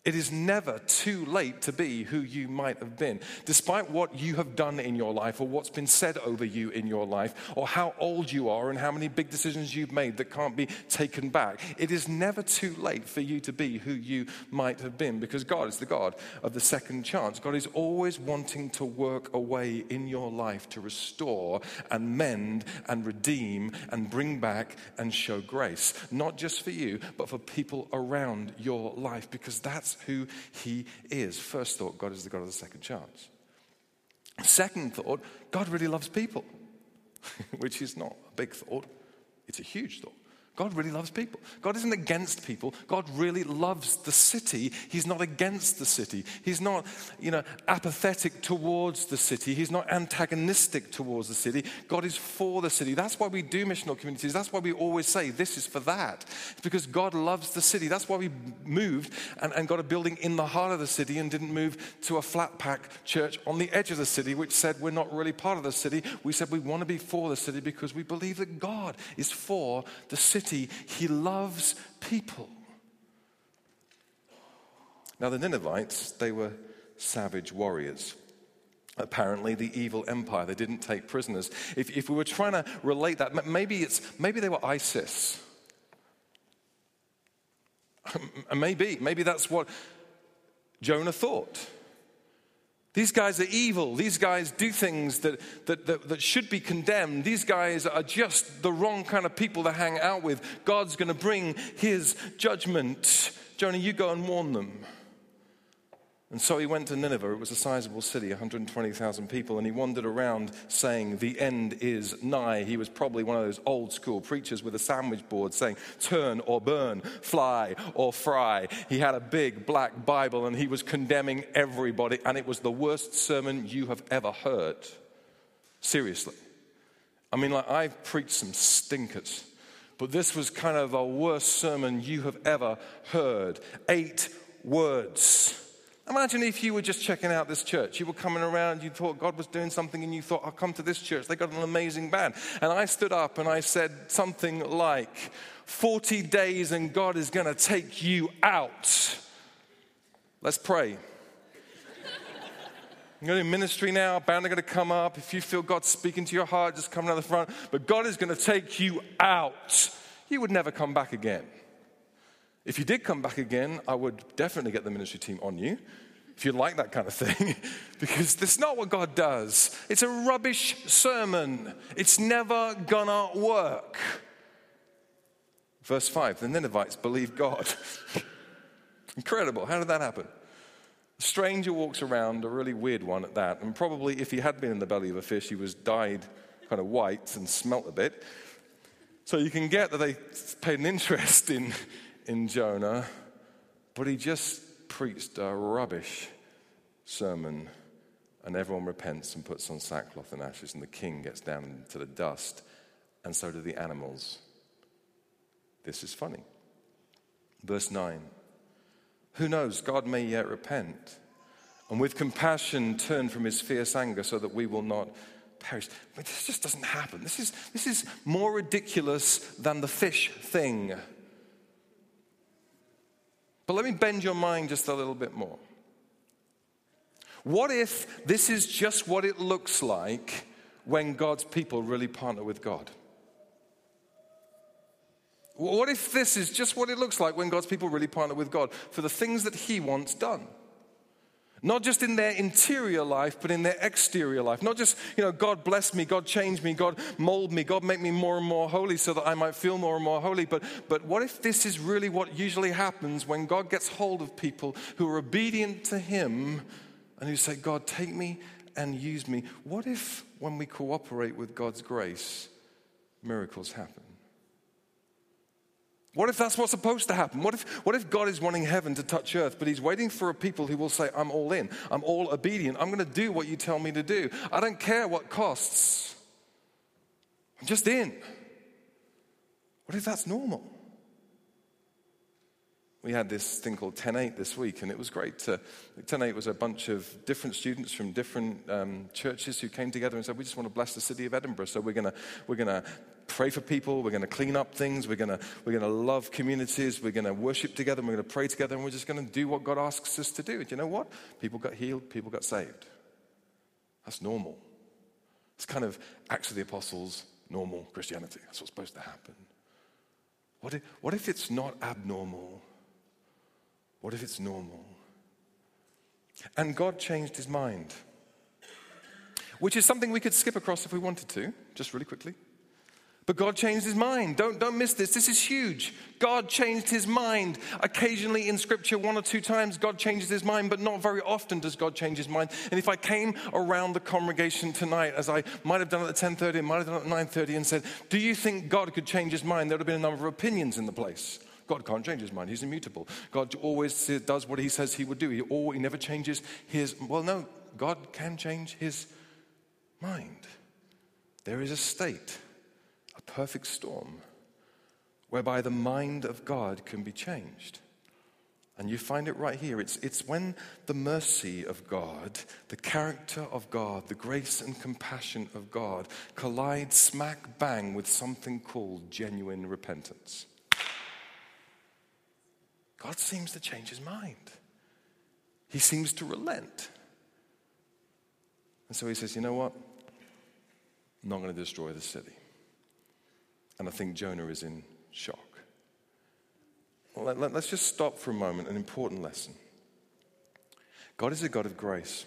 It 0.06 0.16
is 0.16 0.32
never 0.32 0.80
too 0.80 1.26
late 1.26 1.64
to 1.64 1.74
be 1.74 2.04
who 2.04 2.22
you 2.22 2.48
might 2.48 2.80
have 2.80 2.96
been. 2.96 3.20
Despite 3.44 3.92
what 3.92 4.18
you 4.18 4.36
have 4.36 4.56
done 4.56 4.80
in 4.80 4.96
your 4.96 5.14
life 5.14 5.42
or 5.42 5.48
what's 5.48 5.70
been 5.70 5.88
said 5.88 6.18
over 6.20 6.46
you 6.46 6.70
in 6.70 6.88
your 6.88 7.06
life 7.06 7.52
or 7.54 7.68
how 7.68 7.94
old 8.00 8.32
you 8.32 8.48
are 8.48 8.70
and 8.70 8.80
how 8.80 8.94
many 8.94 9.10
big 9.10 9.30
decisions 9.30 9.76
you've 9.76 9.92
made 9.92 10.16
that 10.16 10.32
can't 10.32 10.56
be 10.56 10.68
taken 10.88 11.28
back, 11.28 11.60
it 11.78 11.92
is 11.92 12.08
never 12.08 12.42
too 12.42 12.74
late 12.78 13.10
for 13.10 13.20
you 13.20 13.42
to 13.42 13.52
be 13.52 13.78
who 13.78 13.92
you 13.92 14.28
might 14.52 14.80
have 14.80 14.98
been 14.98 15.20
because 15.20 15.44
God 15.44 15.68
is 15.68 15.78
the 15.78 15.86
God 15.86 16.16
of 16.44 16.54
the 16.54 16.62
second 16.62 17.04
chance. 17.04 17.40
God 17.40 17.56
is 17.56 17.68
always 17.74 18.18
wanting 18.18 18.70
to 18.72 18.86
work 18.86 19.34
away 19.34 19.84
in 19.90 20.08
your 20.08 20.32
life 20.32 20.70
to 20.70 20.82
restore 20.82 21.60
and 21.92 22.18
mend 22.18 22.64
and 22.88 23.06
redeem 23.06 23.74
and 23.90 24.10
bring 24.10 24.40
back 24.40 24.78
and 24.98 25.14
show 25.14 25.42
grace, 25.42 25.94
not 26.10 26.38
just 26.38 26.64
for 26.64 26.72
you, 26.72 27.02
but 27.18 27.28
for 27.28 27.38
people 27.38 27.90
around 27.92 28.54
your 28.58 28.94
life 28.96 29.30
because 29.30 29.60
that's 29.60 29.89
that's 29.90 30.04
who 30.04 30.28
he 30.64 30.86
is. 31.10 31.40
First 31.40 31.78
thought, 31.78 31.98
God 31.98 32.12
is 32.12 32.24
the 32.24 32.30
God 32.30 32.42
of 32.42 32.48
the 32.48 32.52
second 32.52 32.82
chance. 32.82 33.30
Second 34.44 34.96
thought, 34.96 35.22
God 35.52 35.68
really 35.70 35.88
loves 35.88 36.08
people, 36.08 36.46
which 37.60 37.82
is 37.82 37.98
not 37.98 38.16
a 38.28 38.36
big 38.36 38.54
thought, 38.54 38.86
it's 39.48 39.60
a 39.60 39.64
huge 39.64 40.02
thought. 40.02 40.14
God 40.60 40.74
really 40.74 40.92
loves 40.92 41.10
people. 41.10 41.40
God 41.62 41.78
isn't 41.78 41.94
against 41.94 42.46
people. 42.46 42.74
God 42.90 43.06
really 43.16 43.46
loves 43.46 43.96
the 43.96 44.12
city. 44.12 44.74
He's 44.90 45.08
not 45.08 45.22
against 45.22 45.80
the 45.80 45.86
city. 45.86 46.26
He's 46.44 46.60
not, 46.60 46.86
you 47.18 47.32
know, 47.32 47.44
apathetic 47.70 48.42
towards 48.42 49.06
the 49.06 49.16
city. 49.16 49.54
He's 49.54 49.72
not 49.72 49.90
antagonistic 49.90 50.92
towards 50.92 51.30
the 51.30 51.34
city. 51.34 51.64
God 51.88 52.04
is 52.04 52.18
for 52.18 52.62
the 52.62 52.70
city. 52.70 52.94
That's 52.94 53.18
why 53.18 53.28
we 53.28 53.42
do 53.42 53.66
missional 53.66 53.98
communities. 53.98 54.34
That's 54.34 54.52
why 54.52 54.60
we 54.60 54.74
always 54.74 55.08
say 55.08 55.30
this 55.30 55.56
is 55.56 55.66
for 55.66 55.80
that. 55.80 56.26
It's 56.52 56.62
because 56.62 56.86
God 56.86 57.14
loves 57.14 57.52
the 57.52 57.62
city. 57.62 57.88
That's 57.88 58.10
why 58.10 58.18
we 58.18 58.30
moved 58.66 59.14
and, 59.42 59.54
and 59.54 59.66
got 59.66 59.80
a 59.80 59.84
building 59.84 60.18
in 60.20 60.36
the 60.36 60.46
heart 60.46 60.74
of 60.74 60.80
the 60.80 60.88
city 60.88 61.20
and 61.20 61.32
didn't 61.32 61.54
move 61.54 61.96
to 62.02 62.18
a 62.18 62.22
flat 62.22 62.60
pack 62.60 62.90
church 63.06 63.40
on 63.48 63.60
the 63.60 63.72
edge 63.72 63.92
of 63.92 63.98
the 63.98 64.06
city, 64.06 64.36
which 64.36 64.52
said 64.52 64.76
we're 64.82 64.92
not 64.92 65.14
really 65.14 65.32
part 65.32 65.58
of 65.58 65.64
the 65.64 65.72
city. 65.72 66.04
We 66.22 66.34
said 66.34 66.52
we 66.52 66.60
want 66.60 66.82
to 66.82 66.86
be 66.86 66.98
for 66.98 67.30
the 67.30 67.38
city 67.38 67.62
because 67.62 67.96
we 67.96 68.04
believe 68.04 68.36
that 68.40 68.60
God 68.60 68.98
is 69.16 69.32
for 69.32 69.86
the 70.10 70.18
city 70.18 70.49
he 70.50 71.08
loves 71.08 71.76
people. 72.00 72.50
Now, 75.20 75.30
the 75.30 75.38
Ninevites, 75.38 76.12
they 76.12 76.32
were 76.32 76.54
savage 76.98 77.52
warriors. 77.52 78.16
Apparently, 78.98 79.56
the 79.56 79.72
evil 79.80 80.04
empire, 80.08 80.46
they 80.46 80.56
didn't 80.56 80.80
take 80.80 81.08
prisoners. 81.08 81.50
If, 81.76 81.96
if 81.96 82.10
we 82.10 82.16
were 82.16 82.24
trying 82.24 82.52
to 82.52 82.66
relate 82.84 83.18
that, 83.20 83.46
maybe, 83.46 83.82
it's, 83.82 84.02
maybe 84.20 84.40
they 84.40 84.50
were 84.50 84.64
ISIS. 84.64 85.42
maybe, 88.56 88.98
maybe 89.00 89.24
that's 89.24 89.50
what 89.50 89.68
Jonah 90.82 91.12
thought. 91.12 91.66
These 93.00 93.14
guys 93.14 93.40
are 93.40 93.48
evil. 93.50 93.96
These 93.96 94.18
guys 94.18 94.52
do 94.52 94.74
things 94.74 95.20
that, 95.20 95.40
that, 95.68 95.86
that, 95.86 96.10
that, 96.10 96.22
should 96.22 96.50
be 96.50 96.60
condemned. 96.60 97.24
These 97.24 97.46
guys 97.46 97.86
are 97.86 98.04
just 98.04 98.62
the 98.62 98.74
wrong 98.74 99.06
kind 99.06 99.26
of 99.26 99.38
people 99.38 99.64
to 99.64 99.72
hang 99.72 99.98
out 100.02 100.22
with. 100.22 100.42
God's 100.66 100.98
going 100.98 101.08
to 101.08 101.14
bring 101.14 101.56
his 101.78 102.18
judgment. 102.36 103.32
Jonah, 103.56 103.78
you 103.78 103.94
go 103.94 104.10
and 104.10 104.28
warn 104.28 104.52
them. 104.52 104.80
And 106.32 106.40
so 106.40 106.60
he 106.60 106.68
went 106.68 106.90
to 106.90 106.96
Nineveh. 106.96 107.32
It 107.32 107.40
was 107.40 107.50
a 107.50 107.56
sizable 107.56 108.02
city, 108.02 108.30
120,000 108.30 109.28
people, 109.28 109.58
and 109.58 109.66
he 109.66 109.72
wandered 109.72 110.06
around 110.06 110.52
saying, 110.68 111.18
The 111.18 111.40
end 111.40 111.78
is 111.82 112.22
nigh. 112.22 112.66
He 112.66 112.78
was 112.78 112.88
probably 112.88 113.24
one 113.24 113.36
of 113.36 113.44
those 113.44 113.60
old 113.66 113.92
school 113.94 114.22
preachers 114.22 114.62
with 114.62 114.76
a 114.76 114.80
sandwich 114.80 115.28
board 115.28 115.56
saying, 115.56 115.78
Turn 116.00 116.40
or 116.42 116.62
burn, 116.62 117.02
fly 117.02 117.76
or 117.96 118.14
fry. 118.14 118.68
He 118.90 119.00
had 119.00 119.16
a 119.16 119.20
big 119.20 119.66
black 119.66 120.06
Bible 120.06 120.46
and 120.46 120.56
he 120.56 120.68
was 120.68 120.84
condemning 120.84 121.46
everybody, 121.56 122.20
and 122.24 122.38
it 122.38 122.46
was 122.46 122.60
the 122.60 122.72
worst 122.72 123.16
sermon 123.16 123.68
you 123.68 123.88
have 123.88 124.04
ever 124.12 124.32
heard. 124.32 124.78
Seriously. 125.82 126.36
I 127.34 127.38
mean, 127.38 127.52
like, 127.52 127.70
I've 127.70 128.04
preached 128.04 128.32
some 128.32 128.54
stinkers, 128.54 129.44
but 129.98 130.12
this 130.12 130.36
was 130.36 130.52
kind 130.52 130.78
of 130.78 130.92
the 130.92 131.04
worst 131.04 131.54
sermon 131.54 132.04
you 132.04 132.22
have 132.22 132.38
ever 132.46 132.78
heard. 133.06 133.60
Eight 133.88 134.30
words 134.64 135.66
Imagine 136.10 136.42
if 136.42 136.64
you 136.64 136.74
were 136.74 136.82
just 136.82 137.04
checking 137.04 137.32
out 137.32 137.48
this 137.48 137.64
church. 137.64 138.00
You 138.00 138.08
were 138.08 138.14
coming 138.14 138.42
around, 138.42 138.82
you 138.82 138.90
thought 138.90 139.20
God 139.20 139.38
was 139.38 139.46
doing 139.46 139.70
something, 139.70 140.04
and 140.04 140.14
you 140.14 140.24
thought, 140.24 140.42
I'll 140.44 140.52
come 140.52 140.74
to 140.74 140.82
this 140.82 141.00
church. 141.00 141.28
They 141.28 141.36
got 141.36 141.52
an 141.52 141.62
amazing 141.62 142.10
band. 142.10 142.34
And 142.62 142.72
I 142.72 142.86
stood 142.86 143.14
up 143.14 143.38
and 143.38 143.48
I 143.48 143.60
said 143.60 143.92
something 144.08 144.68
like, 144.70 145.32
40 145.70 146.24
days 146.24 146.72
and 146.72 146.92
God 146.92 147.16
is 147.16 147.30
going 147.30 147.46
to 147.46 147.54
take 147.54 148.02
you 148.02 148.30
out. 148.42 149.18
Let's 150.42 150.58
pray. 150.58 150.98
I'm 153.22 153.28
going 153.28 153.38
to 153.38 153.44
do 153.44 153.50
ministry 153.50 153.92
now. 153.92 154.20
Band 154.20 154.46
are 154.46 154.50
going 154.50 154.56
to 154.56 154.64
come 154.64 154.92
up. 154.92 155.20
If 155.20 155.32
you 155.32 155.42
feel 155.42 155.62
God 155.62 155.86
speaking 155.86 156.26
to 156.26 156.36
your 156.36 156.46
heart, 156.46 156.76
just 156.76 156.90
come 156.90 157.06
to 157.06 157.14
the 157.14 157.22
front. 157.22 157.52
But 157.70 157.86
God 157.86 158.08
is 158.08 158.18
going 158.18 158.36
to 158.36 158.42
take 158.42 158.80
you 158.80 159.04
out. 159.20 159.92
You 160.28 160.42
would 160.42 160.50
never 160.50 160.72
come 160.72 160.94
back 160.94 161.14
again. 161.14 161.44
If 162.66 162.78
you 162.78 162.86
did 162.86 163.04
come 163.04 163.22
back 163.22 163.38
again, 163.38 163.80
I 163.88 163.96
would 163.96 164.24
definitely 164.36 164.72
get 164.72 164.84
the 164.84 164.92
ministry 164.92 165.20
team 165.20 165.40
on 165.42 165.58
you 165.58 165.78
if 166.40 166.46
you 166.46 166.54
like 166.54 166.78
that 166.78 166.94
kind 166.94 167.06
of 167.06 167.14
thing, 167.14 167.54
because 168.00 168.34
that's 168.36 168.58
not 168.58 168.78
what 168.78 168.88
God 168.88 169.14
does. 169.14 169.78
It's 169.90 170.04
a 170.04 170.08
rubbish 170.08 170.78
sermon, 170.86 171.74
it's 171.98 172.18
never 172.18 172.76
gonna 172.88 173.38
work. 173.38 173.98
Verse 175.84 176.08
5 176.08 176.40
the 176.40 176.48
Ninevites 176.48 176.96
believe 176.96 177.36
God. 177.36 177.68
Incredible. 179.18 179.66
How 179.66 179.80
did 179.80 179.90
that 179.90 180.00
happen? 180.00 180.28
A 181.20 181.22
stranger 181.22 181.74
walks 181.74 182.02
around, 182.02 182.46
a 182.46 182.50
really 182.50 182.74
weird 182.74 183.04
one 183.04 183.26
at 183.26 183.36
that, 183.36 183.62
and 183.62 183.76
probably 183.76 184.22
if 184.22 184.32
he 184.32 184.40
had 184.40 184.62
been 184.62 184.72
in 184.72 184.80
the 184.80 184.86
belly 184.86 185.10
of 185.10 185.18
a 185.18 185.22
fish, 185.22 185.50
he 185.50 185.56
was 185.56 185.76
dyed 185.76 186.26
kind 186.70 186.80
of 186.80 186.86
white 186.86 187.36
and 187.36 187.50
smelt 187.50 187.86
a 187.86 187.92
bit. 187.92 188.24
So 189.26 189.38
you 189.38 189.50
can 189.52 189.68
get 189.68 189.92
that 189.92 189.98
they 189.98 190.16
paid 190.62 190.80
an 190.80 190.86
interest 190.86 191.50
in, 191.50 191.74
in 192.30 192.48
Jonah, 192.48 193.06
but 193.96 194.06
he 194.06 194.16
just 194.16 194.88
preached 194.88 195.40
a 195.40 195.52
rubbish 195.52 196.30
sermon, 197.04 197.68
and 198.46 198.56
everyone 198.56 198.86
repents 198.86 199.34
and 199.34 199.44
puts 199.44 199.68
on 199.72 199.80
sackcloth 199.80 200.32
and 200.32 200.40
ashes, 200.40 200.76
and 200.76 200.84
the 200.84 200.88
king 200.88 201.24
gets 201.24 201.42
down 201.42 201.64
into 201.64 201.98
the 201.98 202.06
dust, 202.06 202.62
and 203.26 203.36
so 203.36 203.52
do 203.52 203.62
the 203.62 203.76
animals. 203.82 204.38
This 205.84 206.04
is 206.04 206.14
funny. 206.14 206.44
Verse 207.64 207.90
9 207.90 208.22
Who 209.34 209.50
knows? 209.50 209.82
God 209.82 210.06
may 210.06 210.24
yet 210.24 210.48
repent, 210.48 211.18
and 211.90 212.00
with 212.00 212.16
compassion 212.16 212.98
turn 213.00 213.30
from 213.30 213.44
his 213.44 213.60
fierce 213.60 213.96
anger 213.96 214.22
so 214.22 214.38
that 214.38 214.54
we 214.54 214.68
will 214.68 214.84
not 214.84 215.10
perish. 215.60 215.90
But 216.16 216.26
this 216.26 216.46
just 216.46 216.62
doesn't 216.62 216.86
happen. 216.86 217.24
This 217.24 217.40
is, 217.40 217.54
this 217.74 217.88
is 217.88 218.06
more 218.24 218.54
ridiculous 218.54 219.40
than 219.56 219.82
the 219.82 219.88
fish 219.88 220.30
thing. 220.30 220.94
But 223.70 223.76
let 223.76 223.86
me 223.86 223.92
bend 223.92 224.24
your 224.24 224.34
mind 224.34 224.70
just 224.70 224.88
a 224.88 224.94
little 224.96 225.14
bit 225.14 225.36
more. 225.36 225.60
What 227.44 227.70
if 227.70 228.26
this 228.26 228.50
is 228.50 228.66
just 228.66 229.08
what 229.08 229.24
it 229.24 229.40
looks 229.40 229.84
like 229.84 230.48
when 230.86 231.14
God's 231.14 231.44
people 231.44 231.84
really 231.84 232.08
partner 232.08 232.44
with 232.44 232.64
God? 232.64 232.90
What 235.54 235.88
if 235.88 236.12
this 236.12 236.36
is 236.36 236.52
just 236.52 236.76
what 236.76 236.90
it 236.90 236.98
looks 236.98 237.20
like 237.20 237.38
when 237.38 237.50
God's 237.50 237.68
people 237.68 237.90
really 237.90 238.08
partner 238.08 238.34
with 238.34 238.50
God 238.50 238.74
for 238.74 239.04
the 239.04 239.08
things 239.08 239.44
that 239.44 239.54
He 239.54 239.80
wants 239.80 240.16
done? 240.16 240.48
Not 241.62 241.84
just 241.84 242.04
in 242.04 242.16
their 242.16 242.32
interior 242.32 243.04
life, 243.04 243.38
but 243.42 243.52
in 243.52 243.64
their 243.64 243.78
exterior 243.82 244.42
life. 244.42 244.62
Not 244.62 244.78
just, 244.78 244.98
you 245.18 245.24
know, 245.24 245.32
God 245.32 245.64
bless 245.64 245.94
me, 245.94 246.06
God 246.06 246.26
change 246.26 246.64
me, 246.64 246.74
God 246.74 246.98
mold 247.18 247.52
me, 247.52 247.64
God 247.64 247.84
make 247.84 248.00
me 248.00 248.12
more 248.12 248.38
and 248.38 248.46
more 248.46 248.70
holy 248.70 248.98
so 248.98 249.14
that 249.14 249.28
I 249.28 249.34
might 249.34 249.56
feel 249.56 249.78
more 249.78 249.96
and 249.96 250.04
more 250.04 250.22
holy. 250.22 250.46
But, 250.46 250.64
but 250.88 251.06
what 251.06 251.22
if 251.22 251.42
this 251.42 251.66
is 251.66 251.80
really 251.80 252.10
what 252.10 252.38
usually 252.38 252.72
happens 252.72 253.28
when 253.28 253.46
God 253.46 253.70
gets 253.70 253.90
hold 253.90 254.22
of 254.22 254.36
people 254.36 254.76
who 254.98 255.08
are 255.10 255.18
obedient 255.18 255.84
to 255.86 256.00
Him 256.00 256.62
and 257.20 257.30
who 257.30 257.36
say, 257.36 257.56
God, 257.56 257.86
take 257.86 258.14
me 258.14 258.40
and 258.78 258.96
use 258.96 259.28
me? 259.28 259.44
What 259.64 259.86
if 259.86 260.24
when 260.40 260.58
we 260.58 260.66
cooperate 260.66 261.36
with 261.36 261.56
God's 261.56 261.82
grace, 261.82 262.48
miracles 263.22 263.74
happen? 263.74 264.09
What 266.16 266.30
if 266.30 266.38
that's 266.38 266.58
what's 266.58 266.72
supposed 266.72 267.08
to 267.10 267.14
happen? 267.14 267.44
What 267.44 267.54
if, 267.54 267.64
what 267.86 267.96
if 267.96 268.10
God 268.10 268.28
is 268.28 268.42
wanting 268.42 268.64
heaven 268.64 268.96
to 268.96 269.04
touch 269.04 269.36
earth, 269.36 269.58
but 269.60 269.68
He's 269.68 269.80
waiting 269.80 270.10
for 270.10 270.30
a 270.30 270.34
people 270.34 270.66
who 270.66 270.76
will 270.76 270.90
say, 270.90 271.10
I'm 271.16 271.30
all 271.30 271.52
in, 271.54 271.70
I'm 271.92 272.04
all 272.04 272.34
obedient, 272.34 272.78
I'm 272.80 272.88
going 272.88 273.00
to 273.00 273.06
do 273.06 273.32
what 273.32 273.48
you 273.48 273.56
tell 273.56 273.78
me 273.78 273.92
to 273.92 274.02
do. 274.02 274.30
I 274.52 274.60
don't 274.60 274.80
care 274.80 275.08
what 275.08 275.30
costs, 275.30 276.16
I'm 277.62 277.68
just 277.68 277.88
in. 277.88 278.14
What 279.86 279.96
if 279.96 280.06
that's 280.06 280.28
normal? 280.28 280.64
We 283.02 283.14
had 283.14 283.30
this 283.30 283.60
thing 283.60 283.78
called 283.78 283.96
10-8 283.96 284.36
this 284.36 284.58
week, 284.58 284.82
and 284.82 284.92
it 284.92 284.98
was 284.98 285.10
great. 285.10 285.40
To, 285.40 285.60
10-8 286.02 286.36
was 286.36 286.48
a 286.48 286.54
bunch 286.54 286.90
of 286.90 287.26
different 287.26 287.56
students 287.56 287.94
from 287.94 288.12
different 288.12 288.70
um, 288.70 289.10
churches 289.14 289.60
who 289.60 289.70
came 289.70 289.90
together 289.90 290.18
and 290.18 290.26
said, 290.26 290.38
we 290.38 290.44
just 290.44 290.58
want 290.58 290.68
to 290.68 290.74
bless 290.74 290.96
the 290.96 291.02
city 291.02 291.26
of 291.26 291.34
Edinburgh, 291.34 291.68
so 291.68 291.80
we're 291.80 291.94
going 291.94 292.12
we're 292.46 292.58
gonna 292.58 292.84
pray 293.30 293.50
for 293.50 293.62
people, 293.62 294.04
we're 294.04 294.12
going 294.12 294.22
to 294.22 294.28
clean 294.28 294.56
up 294.56 294.76
things, 294.76 295.08
we're 295.08 295.16
going 295.16 295.38
we're 295.64 295.72
gonna 295.72 295.88
love 295.88 296.32
communities, 296.32 297.02
we're 297.02 297.12
going 297.12 297.26
to 297.26 297.34
worship 297.34 297.76
together, 297.76 298.02
we're 298.02 298.14
going 298.14 298.18
to 298.18 298.24
pray 298.24 298.48
together, 298.48 298.76
and 298.76 298.84
we're 298.84 298.92
just 298.92 299.08
going 299.08 299.26
to 299.26 299.32
do 299.32 299.48
what 299.48 299.64
God 299.64 299.78
asks 299.78 300.20
us 300.20 300.32
to 300.32 300.44
do. 300.44 300.60
And 300.60 300.70
you 300.70 300.78
know 300.78 300.88
what? 300.88 301.08
People 301.40 301.60
got 301.60 301.74
healed, 301.74 302.10
people 302.10 302.32
got 302.32 302.44
saved. 302.44 302.86
That's 304.06 304.22
normal. 304.22 304.58
It's 305.56 305.66
kind 305.66 305.86
of 305.86 306.00
Acts 306.30 306.50
of 306.50 306.56
the 306.56 306.62
Apostles, 306.62 307.24
normal 307.50 307.88
Christianity. 307.94 308.40
That's 308.46 308.60
what's 308.62 308.72
supposed 308.72 308.96
to 308.96 309.02
happen. 309.02 309.36
What 310.62 310.74
if, 310.74 310.82
what 311.02 311.14
if 311.14 311.30
it's 311.30 311.50
not 311.50 311.76
abnormal? 311.82 312.62
What 314.02 314.14
if 314.14 314.24
it's 314.24 314.40
normal? 314.40 314.86
And 316.58 316.76
God 316.76 317.00
changed 317.00 317.36
his 317.36 317.48
mind, 317.48 317.94
which 319.60 319.76
is 319.76 319.86
something 319.86 320.12
we 320.12 320.20
could 320.20 320.34
skip 320.34 320.56
across 320.56 320.86
if 320.86 320.94
we 320.94 321.00
wanted 321.00 321.28
to, 321.30 321.54
just 321.76 321.94
really 321.94 322.06
quickly. 322.06 322.34
But 323.30 323.36
God 323.36 323.56
changed 323.56 323.86
his 323.86 323.94
mind. 323.94 324.38
Don't, 324.38 324.58
don't 324.58 324.76
miss 324.76 324.96
this. 324.96 325.14
This 325.14 325.28
is 325.28 325.40
huge. 325.40 325.94
God 326.18 326.50
changed 326.50 326.90
his 326.90 327.06
mind. 327.06 327.60
Occasionally 327.80 328.50
in 328.50 328.58
scripture, 328.58 328.98
one 328.98 329.16
or 329.18 329.22
two 329.22 329.40
times, 329.40 329.78
God 329.78 330.00
changes 330.00 330.30
his 330.30 330.44
mind, 330.44 330.72
but 330.72 330.80
not 330.80 331.00
very 331.00 331.22
often 331.22 331.60
does 331.60 331.76
God 331.76 331.94
change 331.94 332.18
his 332.18 332.28
mind. 332.28 332.50
And 332.72 332.80
if 332.80 332.90
I 332.90 332.96
came 332.96 333.36
around 333.54 333.94
the 333.94 334.00
congregation 334.00 334.74
tonight, 334.74 335.14
as 335.16 335.30
I 335.30 335.44
might 335.64 335.80
have 335.80 335.90
done 335.90 336.08
at 336.08 336.16
10.30, 336.16 336.64
might 336.64 336.78
have 336.78 336.88
done 336.88 336.96
at 336.96 337.30
9.30, 337.30 337.56
and 337.56 337.68
said, 337.68 337.84
do 338.10 338.18
you 338.18 338.34
think 338.34 338.68
God 338.68 338.96
could 338.96 339.06
change 339.06 339.32
his 339.32 339.44
mind? 339.44 339.70
There 339.70 339.78
would 339.78 339.82
have 339.82 339.86
been 339.86 340.04
a 340.04 340.10
number 340.10 340.26
of 340.26 340.34
opinions 340.34 340.80
in 340.80 340.88
the 340.88 340.92
place. 340.92 341.38
God 341.68 341.86
can't 341.86 342.04
change 342.04 342.22
his 342.22 342.34
mind. 342.34 342.50
He's 342.50 342.64
immutable. 342.64 343.08
God 343.30 343.54
always 343.62 344.08
does 344.26 344.48
what 344.48 344.58
he 344.58 344.70
says 344.70 344.96
he 344.96 345.06
would 345.06 345.20
do. 345.20 345.30
He, 345.30 345.42
always, 345.42 345.78
he 345.78 345.84
never 345.84 345.98
changes 345.98 346.42
his. 346.66 346.96
Well, 347.00 347.22
no, 347.22 347.46
God 347.78 348.12
can 348.12 348.38
change 348.38 348.74
his 348.80 349.06
mind. 350.02 350.48
There 351.44 351.62
is 351.62 351.70
a 351.70 351.78
state, 351.78 352.40
perfect 353.36 353.68
storm, 353.68 354.22
whereby 355.30 355.62
the 355.62 355.70
mind 355.70 356.26
of 356.26 356.46
God 356.46 356.86
can 356.86 357.04
be 357.04 357.12
changed. 357.12 357.80
And 358.78 358.90
you 358.90 358.98
find 358.98 359.28
it 359.28 359.36
right 359.36 359.60
here. 359.60 359.82
It's, 359.82 359.98
it's 359.98 360.26
when 360.26 360.56
the 360.86 360.94
mercy 360.94 361.66
of 361.66 361.86
God, 361.90 362.40
the 362.70 362.78
character 362.78 363.46
of 363.52 363.70
God, 363.70 364.08
the 364.08 364.16
grace 364.16 364.62
and 364.62 364.80
compassion 364.80 365.50
of 365.54 365.70
God 365.70 366.08
collide 366.36 366.94
smack 366.94 367.60
bang 367.60 367.94
with 367.94 368.08
something 368.08 368.62
called 368.62 369.12
genuine 369.12 369.68
repentance. 369.68 370.46
God 372.98 373.20
seems 373.20 373.52
to 373.52 373.60
change 373.60 373.90
his 373.90 374.00
mind. 374.00 374.36
He 375.68 375.80
seems 375.80 376.14
to 376.14 376.26
relent. 376.26 376.90
And 378.88 378.96
so 378.96 379.08
he 379.08 379.14
says, 379.14 379.36
You 379.36 379.42
know 379.42 379.54
what? 379.54 379.74
I'm 381.24 381.30
not 381.30 381.42
going 381.42 381.54
to 381.54 381.60
destroy 381.60 381.92
the 381.92 382.02
city. 382.02 382.32
And 383.80 383.88
I 383.88 383.92
think 383.92 384.14
Jonah 384.14 384.48
is 384.48 384.62
in 384.62 384.84
shock. 385.12 385.40
let, 387.16 387.38
us 387.56 387.68
just 387.68 387.88
stop 387.88 388.20
for 388.20 388.32
a 388.32 388.34
moment, 388.34 388.68
an 388.68 388.76
important 388.76 389.22
lesson. 389.22 389.54
God 391.18 391.32
is 391.32 391.42
a 391.44 391.50
God 391.50 391.66
of 391.66 391.78
grace. 391.78 392.26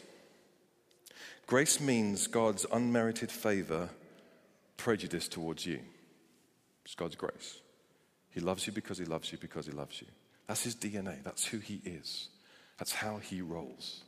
Grace 1.46 1.80
means 1.80 2.26
God's 2.26 2.66
unmerited 2.72 3.30
favor, 3.30 3.90
prejudice 4.76 5.28
towards 5.28 5.66
you. 5.66 5.80
It's 6.84 6.94
God's 6.94 7.16
grace. 7.16 7.60
He 8.30 8.40
loves 8.40 8.66
you 8.66 8.72
because 8.72 8.98
he 8.98 9.04
loves 9.04 9.30
you 9.30 9.38
because 9.38 9.66
he 9.66 9.72
loves 9.72 10.00
you. 10.00 10.08
That's 10.46 10.64
his 10.64 10.74
DNA. 10.74 11.22
That's 11.22 11.44
who 11.44 11.58
he 11.58 11.80
is. 11.84 12.28
That's 12.78 12.92
how 12.92 13.18
he 13.18 13.42
rolls. 13.42 14.02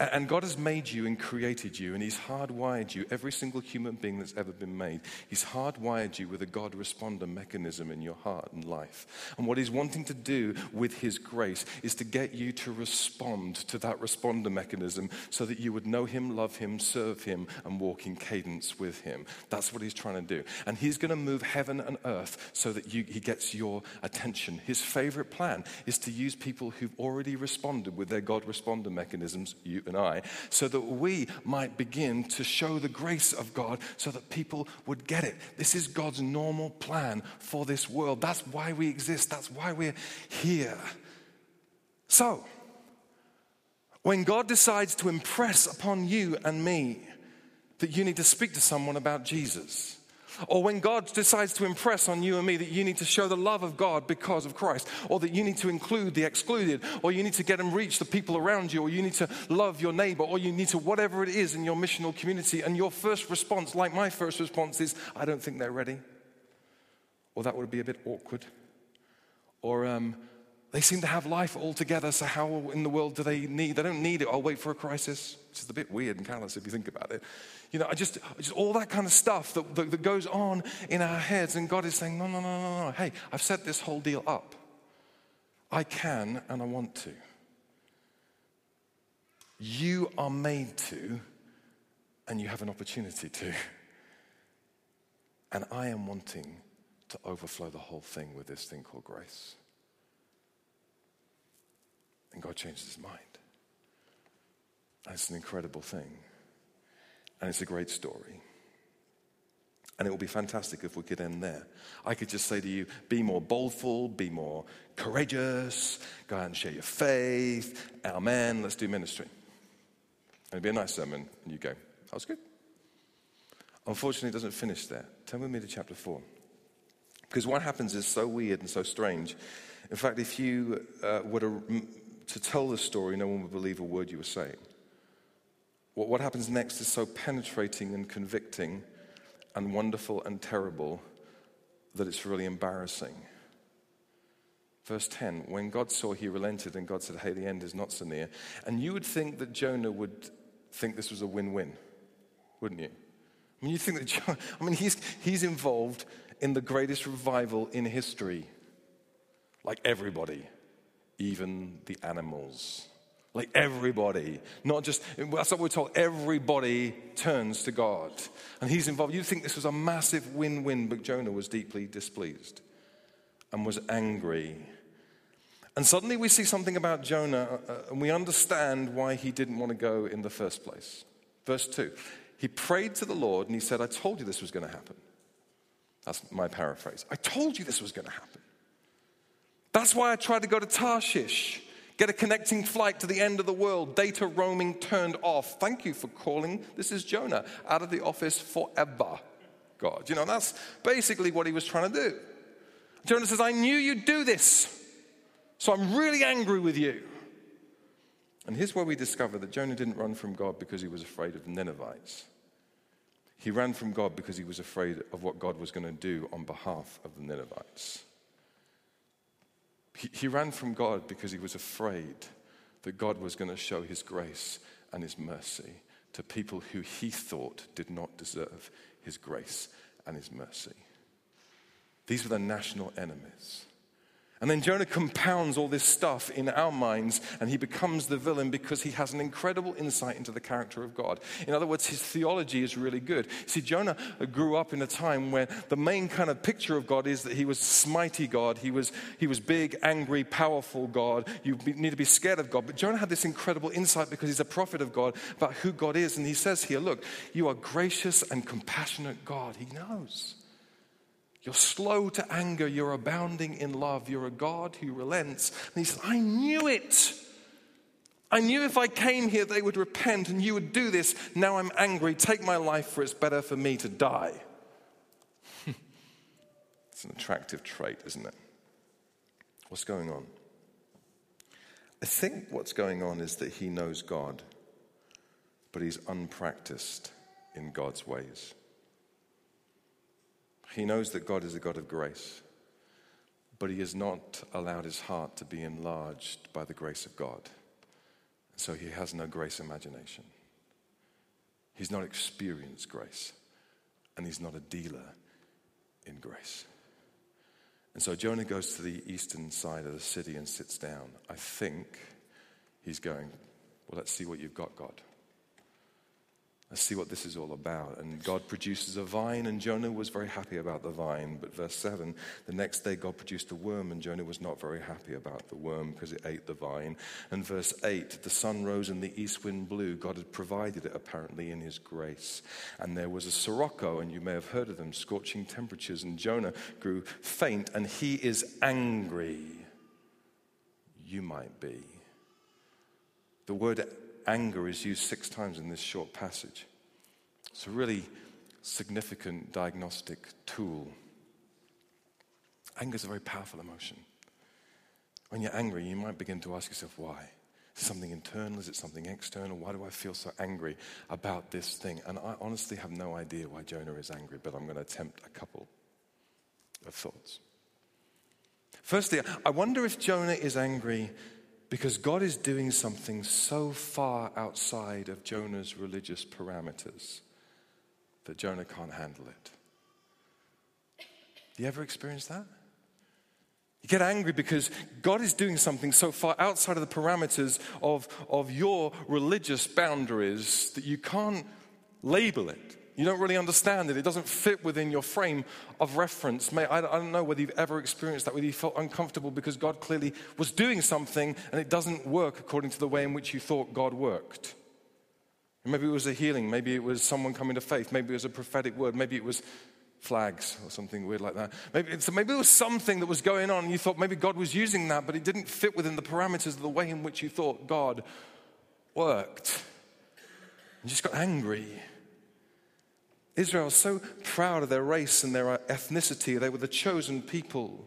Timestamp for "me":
46.64-47.00, 52.46-52.56, 125.50-125.58, 273.56-273.78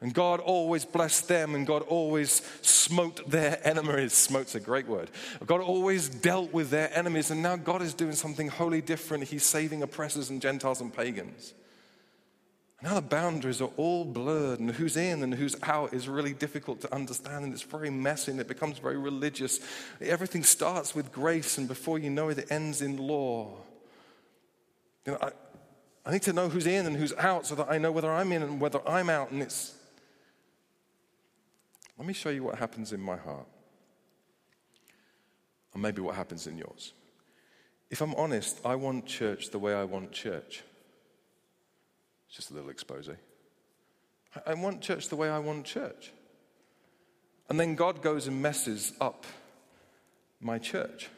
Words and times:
And 0.00 0.12
God 0.12 0.40
always 0.40 0.84
blessed 0.84 1.28
them, 1.28 1.54
and 1.54 1.66
God 1.66 1.80
always 1.82 2.42
smote 2.60 3.30
their 3.30 3.58
enemies. 3.66 4.12
Smote's 4.12 4.54
a 4.54 4.60
great 4.60 4.86
word. 4.86 5.10
God 5.46 5.62
always 5.62 6.10
dealt 6.10 6.52
with 6.52 6.68
their 6.68 6.90
enemies, 6.96 7.30
and 7.30 7.42
now 7.42 7.56
God 7.56 7.80
is 7.80 7.94
doing 7.94 8.12
something 8.12 8.48
wholly 8.48 8.82
different. 8.82 9.24
He's 9.24 9.44
saving 9.44 9.82
oppressors 9.82 10.28
and 10.28 10.42
Gentiles 10.42 10.82
and 10.82 10.94
pagans. 10.94 11.54
Now 12.82 12.96
the 12.96 13.00
boundaries 13.00 13.62
are 13.62 13.70
all 13.78 14.04
blurred, 14.04 14.60
and 14.60 14.70
who's 14.70 14.98
in 14.98 15.22
and 15.22 15.32
who's 15.32 15.56
out 15.62 15.94
is 15.94 16.06
really 16.06 16.34
difficult 16.34 16.82
to 16.82 16.94
understand, 16.94 17.46
and 17.46 17.54
it's 17.54 17.62
very 17.62 17.88
messy 17.88 18.32
and 18.32 18.38
it 18.38 18.48
becomes 18.48 18.78
very 18.78 18.98
religious. 18.98 19.60
Everything 20.02 20.42
starts 20.42 20.94
with 20.94 21.10
grace, 21.10 21.56
and 21.56 21.66
before 21.66 21.98
you 21.98 22.10
know 22.10 22.28
it, 22.28 22.36
it 22.36 22.52
ends 22.52 22.82
in 22.82 22.98
law. 22.98 23.56
You 25.06 25.12
know, 25.12 25.18
I, 25.20 25.30
I 26.06 26.12
need 26.12 26.22
to 26.22 26.32
know 26.32 26.48
who's 26.48 26.66
in 26.66 26.86
and 26.86 26.96
who's 26.96 27.12
out 27.14 27.46
so 27.46 27.54
that 27.54 27.70
I 27.70 27.78
know 27.78 27.92
whether 27.92 28.12
I'm 28.12 28.32
in 28.32 28.42
and 28.42 28.60
whether 28.60 28.86
I'm 28.88 29.08
out, 29.10 29.30
and 29.30 29.42
it's 29.42 29.74
let 31.98 32.06
me 32.06 32.14
show 32.14 32.30
you 32.30 32.42
what 32.42 32.58
happens 32.58 32.92
in 32.92 33.00
my 33.00 33.16
heart, 33.16 33.46
or 35.74 35.80
maybe 35.80 36.02
what 36.02 36.16
happens 36.16 36.46
in 36.46 36.58
yours. 36.58 36.92
If 37.90 38.00
I'm 38.00 38.14
honest, 38.14 38.58
I 38.64 38.74
want 38.74 39.06
church 39.06 39.50
the 39.50 39.58
way 39.58 39.74
I 39.74 39.84
want 39.84 40.10
church. 40.10 40.64
It's 42.26 42.36
just 42.36 42.50
a 42.50 42.54
little 42.54 42.70
expose. 42.70 43.08
I 44.44 44.54
want 44.54 44.80
church 44.80 45.08
the 45.08 45.16
way 45.16 45.28
I 45.28 45.38
want 45.38 45.64
church. 45.64 46.10
And 47.48 47.60
then 47.60 47.76
God 47.76 48.02
goes 48.02 48.26
and 48.26 48.42
messes 48.42 48.92
up 49.00 49.24
my 50.40 50.58
church 50.58 51.08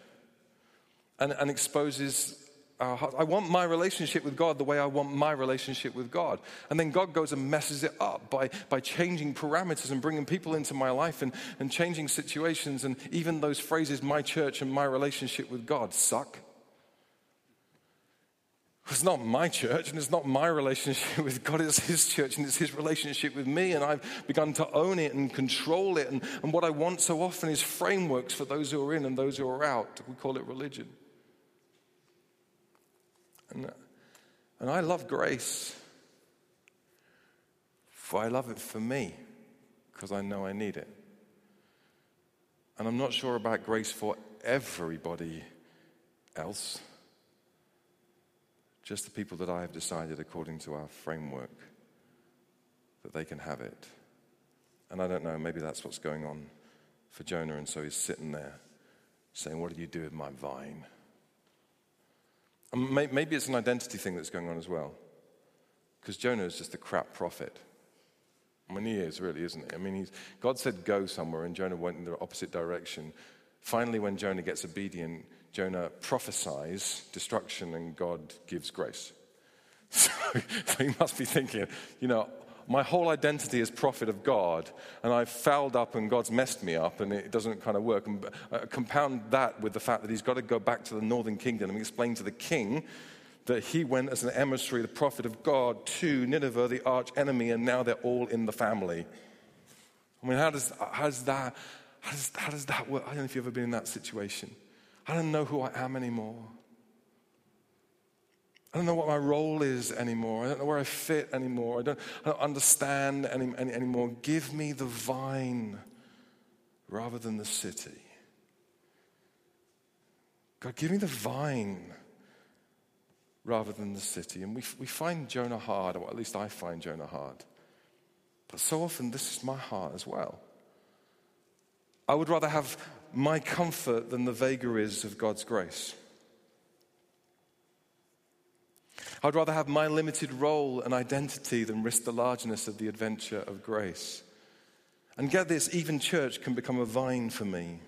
and, 1.18 1.32
and 1.32 1.50
exposes 1.50 2.45
hearts. 2.78 3.14
I 3.18 3.24
want 3.24 3.48
my 3.48 3.64
relationship 3.64 4.24
with 4.24 4.36
God 4.36 4.58
the 4.58 4.64
way 4.64 4.78
I 4.78 4.86
want 4.86 5.14
my 5.14 5.32
relationship 5.32 5.94
with 5.94 6.10
God. 6.10 6.38
And 6.68 6.78
then 6.78 6.90
God 6.90 7.12
goes 7.12 7.32
and 7.32 7.50
messes 7.50 7.84
it 7.84 7.92
up 8.00 8.28
by, 8.28 8.50
by 8.68 8.80
changing 8.80 9.34
parameters 9.34 9.90
and 9.90 10.02
bringing 10.02 10.26
people 10.26 10.54
into 10.54 10.74
my 10.74 10.90
life 10.90 11.22
and, 11.22 11.32
and 11.58 11.70
changing 11.72 12.08
situations. 12.08 12.84
And 12.84 12.96
even 13.10 13.40
those 13.40 13.58
phrases, 13.58 14.02
my 14.02 14.22
church 14.22 14.60
and 14.60 14.70
my 14.70 14.84
relationship 14.84 15.50
with 15.50 15.66
God, 15.66 15.94
suck. 15.94 16.38
It's 18.88 19.02
not 19.02 19.24
my 19.24 19.48
church 19.48 19.88
and 19.90 19.98
it's 19.98 20.12
not 20.12 20.26
my 20.26 20.46
relationship 20.46 21.18
with 21.24 21.42
God, 21.42 21.60
it's 21.60 21.80
His 21.80 22.08
church 22.08 22.36
and 22.36 22.46
it's 22.46 22.56
His 22.56 22.74
relationship 22.74 23.34
with 23.34 23.46
me. 23.46 23.72
And 23.72 23.82
I've 23.82 24.24
begun 24.26 24.52
to 24.54 24.70
own 24.70 24.98
it 24.98 25.14
and 25.14 25.32
control 25.32 25.96
it. 25.96 26.10
And, 26.10 26.22
and 26.42 26.52
what 26.52 26.62
I 26.62 26.70
want 26.70 27.00
so 27.00 27.22
often 27.22 27.48
is 27.48 27.62
frameworks 27.62 28.34
for 28.34 28.44
those 28.44 28.70
who 28.70 28.86
are 28.86 28.94
in 28.94 29.04
and 29.04 29.16
those 29.16 29.38
who 29.38 29.48
are 29.48 29.64
out. 29.64 30.00
We 30.06 30.14
call 30.14 30.36
it 30.36 30.44
religion. 30.44 30.88
And, 33.50 33.70
and 34.60 34.70
I 34.70 34.80
love 34.80 35.08
grace, 35.08 35.74
for 37.90 38.22
I 38.22 38.28
love 38.28 38.50
it 38.50 38.58
for 38.58 38.80
me, 38.80 39.14
because 39.92 40.12
I 40.12 40.22
know 40.22 40.46
I 40.46 40.52
need 40.52 40.76
it. 40.76 40.88
And 42.78 42.86
I'm 42.86 42.98
not 42.98 43.12
sure 43.12 43.36
about 43.36 43.64
grace 43.64 43.90
for 43.90 44.16
everybody 44.44 45.42
else, 46.36 46.78
just 48.82 49.04
the 49.04 49.10
people 49.10 49.38
that 49.38 49.48
I 49.48 49.62
have 49.62 49.72
decided, 49.72 50.20
according 50.20 50.60
to 50.60 50.74
our 50.74 50.88
framework, 50.88 51.50
that 53.02 53.12
they 53.12 53.24
can 53.24 53.38
have 53.38 53.60
it. 53.60 53.86
And 54.90 55.02
I 55.02 55.08
don't 55.08 55.24
know, 55.24 55.38
maybe 55.38 55.60
that's 55.60 55.84
what's 55.84 55.98
going 55.98 56.24
on 56.24 56.46
for 57.10 57.24
Jonah, 57.24 57.56
and 57.56 57.68
so 57.68 57.82
he's 57.82 57.96
sitting 57.96 58.32
there 58.32 58.60
saying, 59.32 59.60
What 59.60 59.74
do 59.74 59.80
you 59.80 59.86
do 59.86 60.02
with 60.02 60.12
my 60.12 60.30
vine? 60.30 60.86
Maybe 62.76 63.36
it's 63.36 63.48
an 63.48 63.54
identity 63.54 63.98
thing 63.98 64.16
that's 64.16 64.30
going 64.30 64.48
on 64.48 64.58
as 64.58 64.68
well. 64.68 64.92
Because 66.00 66.16
Jonah 66.16 66.44
is 66.44 66.56
just 66.56 66.74
a 66.74 66.78
crap 66.78 67.14
prophet. 67.14 67.58
I 68.68 68.74
mean, 68.74 68.84
he 68.84 68.94
is 68.94 69.20
really, 69.20 69.42
isn't 69.42 69.70
he? 69.70 69.74
I 69.74 69.78
mean, 69.78 70.08
God 70.40 70.58
said 70.58 70.84
go 70.84 71.06
somewhere, 71.06 71.44
and 71.44 71.54
Jonah 71.54 71.76
went 71.76 71.98
in 71.98 72.04
the 72.04 72.18
opposite 72.20 72.50
direction. 72.50 73.12
Finally, 73.60 73.98
when 73.98 74.16
Jonah 74.16 74.42
gets 74.42 74.64
obedient, 74.64 75.24
Jonah 75.52 75.90
prophesies 76.00 77.04
destruction, 77.12 77.74
and 77.74 77.96
God 77.96 78.34
gives 78.46 78.70
grace. 78.70 79.12
So, 79.88 80.10
so 80.66 80.84
he 80.84 80.90
must 80.98 81.16
be 81.16 81.24
thinking, 81.24 81.68
you 82.00 82.08
know, 82.08 82.28
my 82.68 82.82
whole 82.82 83.08
identity 83.08 83.60
is 83.60 83.70
prophet 83.70 84.08
of 84.08 84.22
God, 84.22 84.70
and 85.02 85.12
I've 85.12 85.28
fouled 85.28 85.76
up 85.76 85.94
and 85.94 86.10
God's 86.10 86.30
messed 86.30 86.62
me 86.62 86.74
up, 86.74 87.00
and 87.00 87.12
it 87.12 87.30
doesn't 87.30 87.62
kind 87.62 87.76
of 87.76 87.82
work. 87.82 88.06
And 88.06 88.26
uh, 88.50 88.58
compound 88.70 89.22
that 89.30 89.60
with 89.60 89.72
the 89.72 89.80
fact 89.80 90.02
that 90.02 90.10
he's 90.10 90.22
got 90.22 90.34
to 90.34 90.42
go 90.42 90.58
back 90.58 90.84
to 90.84 90.94
the 90.94 91.02
northern 91.02 91.36
kingdom 91.36 91.70
and 91.70 91.78
explain 91.78 92.14
to 92.16 92.22
the 92.22 92.30
king 92.30 92.84
that 93.46 93.62
he 93.62 93.84
went 93.84 94.10
as 94.10 94.24
an 94.24 94.30
emissary, 94.30 94.82
the 94.82 94.88
prophet 94.88 95.24
of 95.24 95.42
God, 95.42 95.86
to 95.86 96.26
Nineveh, 96.26 96.68
the 96.68 96.84
arch 96.84 97.10
enemy, 97.16 97.50
and 97.50 97.64
now 97.64 97.82
they're 97.82 97.94
all 97.94 98.26
in 98.26 98.46
the 98.46 98.52
family. 98.52 99.06
I 100.22 100.26
mean, 100.26 100.38
how 100.38 100.50
does, 100.50 100.72
how 100.92 101.04
does 101.04 101.22
that 101.24 101.56
how 102.06 102.12
does, 102.12 102.32
how 102.36 102.50
does 102.50 102.66
that 102.66 102.88
work? 102.88 103.02
I 103.04 103.08
don't 103.08 103.18
know 103.18 103.24
if 103.24 103.34
you've 103.34 103.44
ever 103.44 103.50
been 103.50 103.64
in 103.64 103.70
that 103.72 103.88
situation. 103.88 104.54
I 105.08 105.14
don't 105.14 105.32
know 105.32 105.44
who 105.44 105.60
I 105.60 105.72
am 105.74 105.96
anymore. 105.96 106.36
I 108.76 108.78
don't 108.78 108.84
know 108.84 108.94
what 108.94 109.08
my 109.08 109.16
role 109.16 109.62
is 109.62 109.90
anymore. 109.90 110.44
I 110.44 110.48
don't 110.48 110.58
know 110.58 110.66
where 110.66 110.76
I 110.76 110.84
fit 110.84 111.30
anymore. 111.32 111.78
I 111.78 111.82
don't, 111.82 111.98
I 112.26 112.28
don't 112.28 112.40
understand 112.40 113.24
any, 113.24 113.50
any, 113.56 113.72
anymore. 113.72 114.14
Give 114.20 114.52
me 114.52 114.72
the 114.72 114.84
vine 114.84 115.78
rather 116.86 117.16
than 117.16 117.38
the 117.38 117.46
city. 117.46 118.02
God, 120.60 120.76
give 120.76 120.90
me 120.90 120.98
the 120.98 121.06
vine 121.06 121.94
rather 123.46 123.72
than 123.72 123.94
the 123.94 124.00
city. 124.00 124.42
And 124.42 124.54
we, 124.54 124.62
we 124.78 124.84
find 124.84 125.26
Jonah 125.26 125.56
hard, 125.56 125.96
or 125.96 126.10
at 126.10 126.14
least 126.14 126.36
I 126.36 126.48
find 126.48 126.82
Jonah 126.82 127.06
hard. 127.06 127.46
But 128.48 128.60
so 128.60 128.82
often, 128.82 129.10
this 129.10 129.38
is 129.38 129.42
my 129.42 129.56
heart 129.56 129.92
as 129.94 130.06
well. 130.06 130.38
I 132.06 132.14
would 132.14 132.28
rather 132.28 132.48
have 132.48 132.76
my 133.14 133.38
comfort 133.38 134.10
than 134.10 134.26
the 134.26 134.32
vagaries 134.32 135.02
of 135.04 135.16
God's 135.16 135.44
grace. 135.44 135.94
I'd 139.22 139.34
rather 139.34 139.52
have 139.52 139.68
my 139.68 139.86
limited 139.86 140.32
role 140.32 140.80
and 140.80 140.92
identity 140.92 141.64
than 141.64 141.82
risk 141.82 142.04
the 142.04 142.12
largeness 142.12 142.68
of 142.68 142.78
the 142.78 142.88
adventure 142.88 143.40
of 143.40 143.62
grace. 143.62 144.22
And 145.16 145.30
get 145.30 145.48
this, 145.48 145.74
even 145.74 145.98
church 145.98 146.42
can 146.42 146.54
become 146.54 146.78
a 146.78 146.84
vine 146.84 147.30
for 147.30 147.44
me. 147.44 147.80